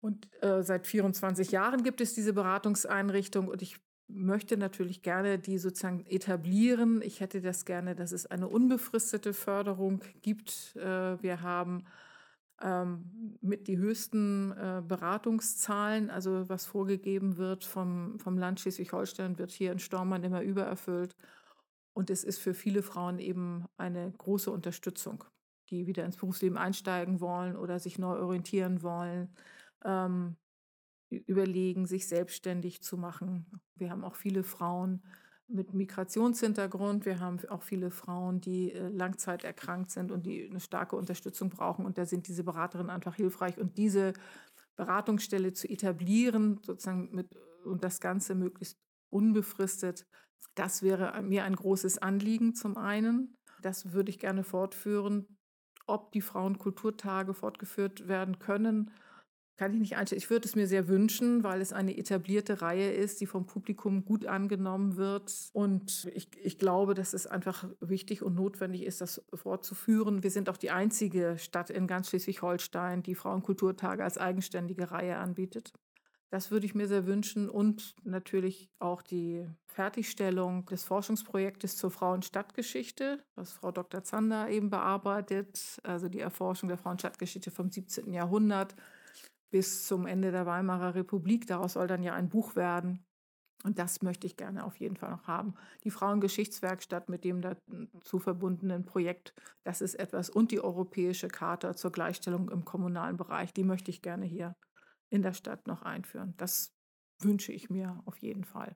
Und 0.00 0.26
äh, 0.42 0.62
seit 0.62 0.86
24 0.86 1.50
Jahren 1.50 1.82
gibt 1.82 2.00
es 2.00 2.14
diese 2.14 2.32
Beratungseinrichtung 2.32 3.48
und 3.48 3.60
ich 3.60 3.78
möchte 4.14 4.56
natürlich 4.56 5.02
gerne 5.02 5.38
die 5.38 5.58
sozusagen 5.58 6.04
etablieren. 6.06 7.02
Ich 7.02 7.20
hätte 7.20 7.40
das 7.40 7.64
gerne, 7.64 7.94
dass 7.94 8.12
es 8.12 8.26
eine 8.26 8.48
unbefristete 8.48 9.32
Förderung 9.32 10.02
gibt. 10.20 10.76
Äh, 10.76 11.22
wir 11.22 11.42
haben 11.42 11.84
ähm, 12.62 13.38
mit 13.40 13.66
die 13.66 13.78
höchsten 13.78 14.52
äh, 14.52 14.82
Beratungszahlen, 14.86 16.10
also 16.10 16.48
was 16.48 16.66
vorgegeben 16.66 17.36
wird 17.36 17.64
vom, 17.64 18.18
vom 18.18 18.38
Land 18.38 18.60
Schleswig-Holstein, 18.60 19.38
wird 19.38 19.50
hier 19.50 19.72
in 19.72 19.78
Stormann 19.78 20.22
immer 20.22 20.42
übererfüllt. 20.42 21.16
Und 21.92 22.08
es 22.08 22.24
ist 22.24 22.38
für 22.38 22.54
viele 22.54 22.82
Frauen 22.82 23.18
eben 23.18 23.66
eine 23.76 24.12
große 24.12 24.50
Unterstützung, 24.50 25.24
die 25.70 25.86
wieder 25.86 26.04
ins 26.04 26.16
Berufsleben 26.16 26.56
einsteigen 26.56 27.20
wollen 27.20 27.56
oder 27.56 27.78
sich 27.78 27.98
neu 27.98 28.18
orientieren 28.18 28.82
wollen, 28.82 29.34
ähm, 29.84 30.36
überlegen, 31.18 31.86
sich 31.86 32.06
selbstständig 32.08 32.82
zu 32.82 32.96
machen. 32.96 33.46
Wir 33.76 33.90
haben 33.90 34.04
auch 34.04 34.16
viele 34.16 34.42
Frauen, 34.44 35.02
mit 35.52 35.74
Migrationshintergrund. 35.74 37.04
Wir 37.04 37.20
haben 37.20 37.38
auch 37.48 37.62
viele 37.62 37.90
Frauen, 37.90 38.40
die 38.40 38.72
äh, 38.72 38.88
langzeiterkrankt 38.88 39.90
sind 39.90 40.10
und 40.10 40.26
die 40.26 40.48
eine 40.48 40.60
starke 40.60 40.96
Unterstützung 40.96 41.50
brauchen. 41.50 41.84
Und 41.84 41.98
da 41.98 42.06
sind 42.06 42.28
diese 42.28 42.44
Beraterinnen 42.44 42.90
einfach 42.90 43.14
hilfreich. 43.14 43.58
Und 43.58 43.76
diese 43.76 44.14
Beratungsstelle 44.76 45.52
zu 45.52 45.68
etablieren, 45.68 46.60
sozusagen 46.64 47.10
mit 47.12 47.36
und 47.64 47.84
das 47.84 48.00
Ganze 48.00 48.34
möglichst 48.34 48.76
unbefristet, 49.08 50.06
das 50.56 50.82
wäre 50.82 51.22
mir 51.22 51.44
ein 51.44 51.54
großes 51.54 51.98
Anliegen 51.98 52.54
zum 52.54 52.76
einen. 52.76 53.36
Das 53.60 53.92
würde 53.92 54.10
ich 54.10 54.18
gerne 54.18 54.42
fortführen. 54.42 55.38
Ob 55.86 56.12
die 56.12 56.20
Frauenkulturtage 56.20 57.34
fortgeführt 57.34 58.08
werden 58.08 58.38
können, 58.38 58.90
kann 59.62 59.74
ich 59.74 59.78
nicht 59.78 59.96
einstellen. 59.96 60.18
Ich 60.18 60.28
würde 60.28 60.48
es 60.48 60.56
mir 60.56 60.66
sehr 60.66 60.88
wünschen, 60.88 61.44
weil 61.44 61.60
es 61.60 61.72
eine 61.72 61.96
etablierte 61.96 62.62
Reihe 62.62 62.90
ist, 62.90 63.20
die 63.20 63.26
vom 63.26 63.46
Publikum 63.46 64.04
gut 64.04 64.26
angenommen 64.26 64.96
wird. 64.96 65.32
Und 65.52 66.10
ich, 66.16 66.26
ich 66.42 66.58
glaube, 66.58 66.94
dass 66.94 67.12
es 67.12 67.28
einfach 67.28 67.68
wichtig 67.78 68.24
und 68.24 68.34
notwendig 68.34 68.82
ist, 68.82 69.00
das 69.00 69.24
fortzuführen. 69.32 70.24
Wir 70.24 70.32
sind 70.32 70.48
auch 70.48 70.56
die 70.56 70.72
einzige 70.72 71.38
Stadt 71.38 71.70
in 71.70 71.86
ganz 71.86 72.08
Schleswig-Holstein, 72.08 73.04
die 73.04 73.14
Frauenkulturtage 73.14 74.02
als 74.02 74.18
eigenständige 74.18 74.90
Reihe 74.90 75.18
anbietet. 75.18 75.72
Das 76.30 76.50
würde 76.50 76.66
ich 76.66 76.74
mir 76.74 76.88
sehr 76.88 77.06
wünschen 77.06 77.48
und 77.48 77.94
natürlich 78.02 78.68
auch 78.80 79.00
die 79.00 79.46
Fertigstellung 79.66 80.66
des 80.66 80.82
Forschungsprojektes 80.82 81.76
zur 81.76 81.92
Frauenstadtgeschichte, 81.92 83.22
was 83.36 83.52
Frau 83.52 83.70
Dr. 83.70 84.02
Zander 84.02 84.48
eben 84.48 84.70
bearbeitet, 84.70 85.78
also 85.84 86.08
die 86.08 86.20
Erforschung 86.20 86.68
der 86.68 86.78
Frauenstadtgeschichte 86.78 87.52
vom 87.52 87.70
17. 87.70 88.12
Jahrhundert 88.12 88.74
bis 89.52 89.86
zum 89.86 90.06
Ende 90.06 90.32
der 90.32 90.46
Weimarer 90.46 90.96
Republik. 90.96 91.46
Daraus 91.46 91.74
soll 91.74 91.86
dann 91.86 92.02
ja 92.02 92.14
ein 92.14 92.30
Buch 92.30 92.56
werden. 92.56 93.04
Und 93.64 93.78
das 93.78 94.02
möchte 94.02 94.26
ich 94.26 94.36
gerne 94.36 94.64
auf 94.64 94.76
jeden 94.76 94.96
Fall 94.96 95.10
noch 95.10 95.28
haben. 95.28 95.54
Die 95.84 95.90
Frauengeschichtswerkstatt 95.90 97.08
mit 97.08 97.22
dem 97.22 97.42
dazu 97.42 98.18
verbundenen 98.18 98.84
Projekt, 98.84 99.34
das 99.62 99.80
ist 99.80 99.94
etwas. 99.94 100.30
Und 100.30 100.50
die 100.50 100.60
Europäische 100.60 101.28
Charta 101.28 101.76
zur 101.76 101.92
Gleichstellung 101.92 102.50
im 102.50 102.64
kommunalen 102.64 103.16
Bereich, 103.16 103.52
die 103.52 103.62
möchte 103.62 103.92
ich 103.92 104.02
gerne 104.02 104.24
hier 104.26 104.56
in 105.10 105.22
der 105.22 105.34
Stadt 105.34 105.68
noch 105.68 105.82
einführen. 105.82 106.34
Das 106.38 106.74
wünsche 107.20 107.52
ich 107.52 107.70
mir 107.70 108.02
auf 108.06 108.16
jeden 108.18 108.44
Fall. 108.44 108.74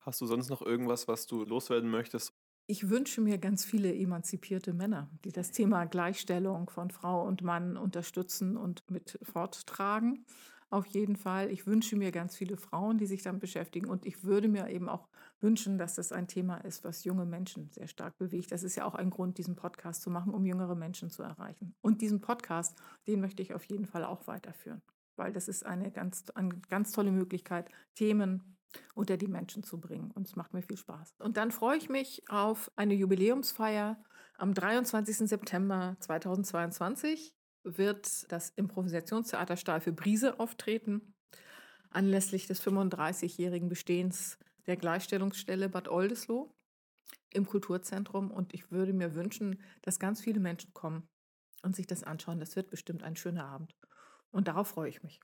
Hast 0.00 0.20
du 0.20 0.26
sonst 0.26 0.50
noch 0.50 0.60
irgendwas, 0.60 1.08
was 1.08 1.26
du 1.26 1.44
loswerden 1.44 1.88
möchtest? 1.88 2.34
Ich 2.66 2.88
wünsche 2.88 3.20
mir 3.20 3.38
ganz 3.38 3.64
viele 3.64 3.94
emanzipierte 3.94 4.72
Männer, 4.72 5.10
die 5.24 5.32
das 5.32 5.50
Thema 5.50 5.84
Gleichstellung 5.84 6.70
von 6.70 6.90
Frau 6.90 7.26
und 7.26 7.42
Mann 7.42 7.76
unterstützen 7.76 8.56
und 8.56 8.88
mit 8.88 9.18
forttragen. 9.22 10.24
Auf 10.70 10.86
jeden 10.86 11.16
Fall. 11.16 11.50
Ich 11.50 11.66
wünsche 11.66 11.96
mir 11.96 12.12
ganz 12.12 12.34
viele 12.34 12.56
Frauen, 12.56 12.96
die 12.96 13.04
sich 13.04 13.22
damit 13.22 13.42
beschäftigen. 13.42 13.90
Und 13.90 14.06
ich 14.06 14.24
würde 14.24 14.48
mir 14.48 14.70
eben 14.70 14.88
auch 14.88 15.06
wünschen, 15.40 15.76
dass 15.76 15.96
das 15.96 16.12
ein 16.12 16.28
Thema 16.28 16.56
ist, 16.58 16.82
was 16.82 17.04
junge 17.04 17.26
Menschen 17.26 17.70
sehr 17.72 17.88
stark 17.88 18.16
bewegt. 18.16 18.52
Das 18.52 18.62
ist 18.62 18.76
ja 18.76 18.86
auch 18.86 18.94
ein 18.94 19.10
Grund, 19.10 19.36
diesen 19.36 19.54
Podcast 19.54 20.00
zu 20.00 20.08
machen, 20.08 20.32
um 20.32 20.46
jüngere 20.46 20.74
Menschen 20.74 21.10
zu 21.10 21.22
erreichen. 21.22 21.74
Und 21.82 22.00
diesen 22.00 22.22
Podcast, 22.22 22.80
den 23.06 23.20
möchte 23.20 23.42
ich 23.42 23.52
auf 23.52 23.64
jeden 23.64 23.84
Fall 23.84 24.04
auch 24.04 24.26
weiterführen, 24.26 24.80
weil 25.16 25.32
das 25.32 25.46
ist 25.46 25.66
eine 25.66 25.90
ganz, 25.90 26.30
eine 26.30 26.58
ganz 26.70 26.92
tolle 26.92 27.12
Möglichkeit, 27.12 27.68
Themen 27.94 28.51
unter 28.94 29.16
die 29.16 29.28
Menschen 29.28 29.62
zu 29.62 29.80
bringen. 29.80 30.10
Und 30.12 30.26
es 30.26 30.36
macht 30.36 30.54
mir 30.54 30.62
viel 30.62 30.76
Spaß. 30.76 31.14
Und 31.18 31.36
dann 31.36 31.50
freue 31.50 31.76
ich 31.76 31.88
mich 31.88 32.22
auf 32.28 32.70
eine 32.76 32.94
Jubiläumsfeier. 32.94 34.02
Am 34.36 34.54
23. 34.54 35.28
September 35.28 35.96
2022 36.00 37.34
wird 37.64 38.30
das 38.32 38.50
Improvisationstheater 38.50 39.56
Stahl 39.56 39.80
für 39.80 39.92
Brise 39.92 40.40
auftreten, 40.40 41.14
anlässlich 41.90 42.46
des 42.46 42.62
35-jährigen 42.62 43.68
Bestehens 43.68 44.38
der 44.66 44.76
Gleichstellungsstelle 44.76 45.68
Bad 45.68 45.88
Oldesloe 45.88 46.50
im 47.30 47.46
Kulturzentrum. 47.46 48.30
Und 48.30 48.54
ich 48.54 48.70
würde 48.70 48.92
mir 48.92 49.14
wünschen, 49.14 49.60
dass 49.82 49.98
ganz 49.98 50.20
viele 50.20 50.40
Menschen 50.40 50.72
kommen 50.74 51.08
und 51.62 51.76
sich 51.76 51.86
das 51.86 52.02
anschauen. 52.02 52.40
Das 52.40 52.56
wird 52.56 52.70
bestimmt 52.70 53.02
ein 53.02 53.16
schöner 53.16 53.46
Abend. 53.46 53.76
Und 54.30 54.48
darauf 54.48 54.68
freue 54.68 54.88
ich 54.88 55.02
mich. 55.02 55.20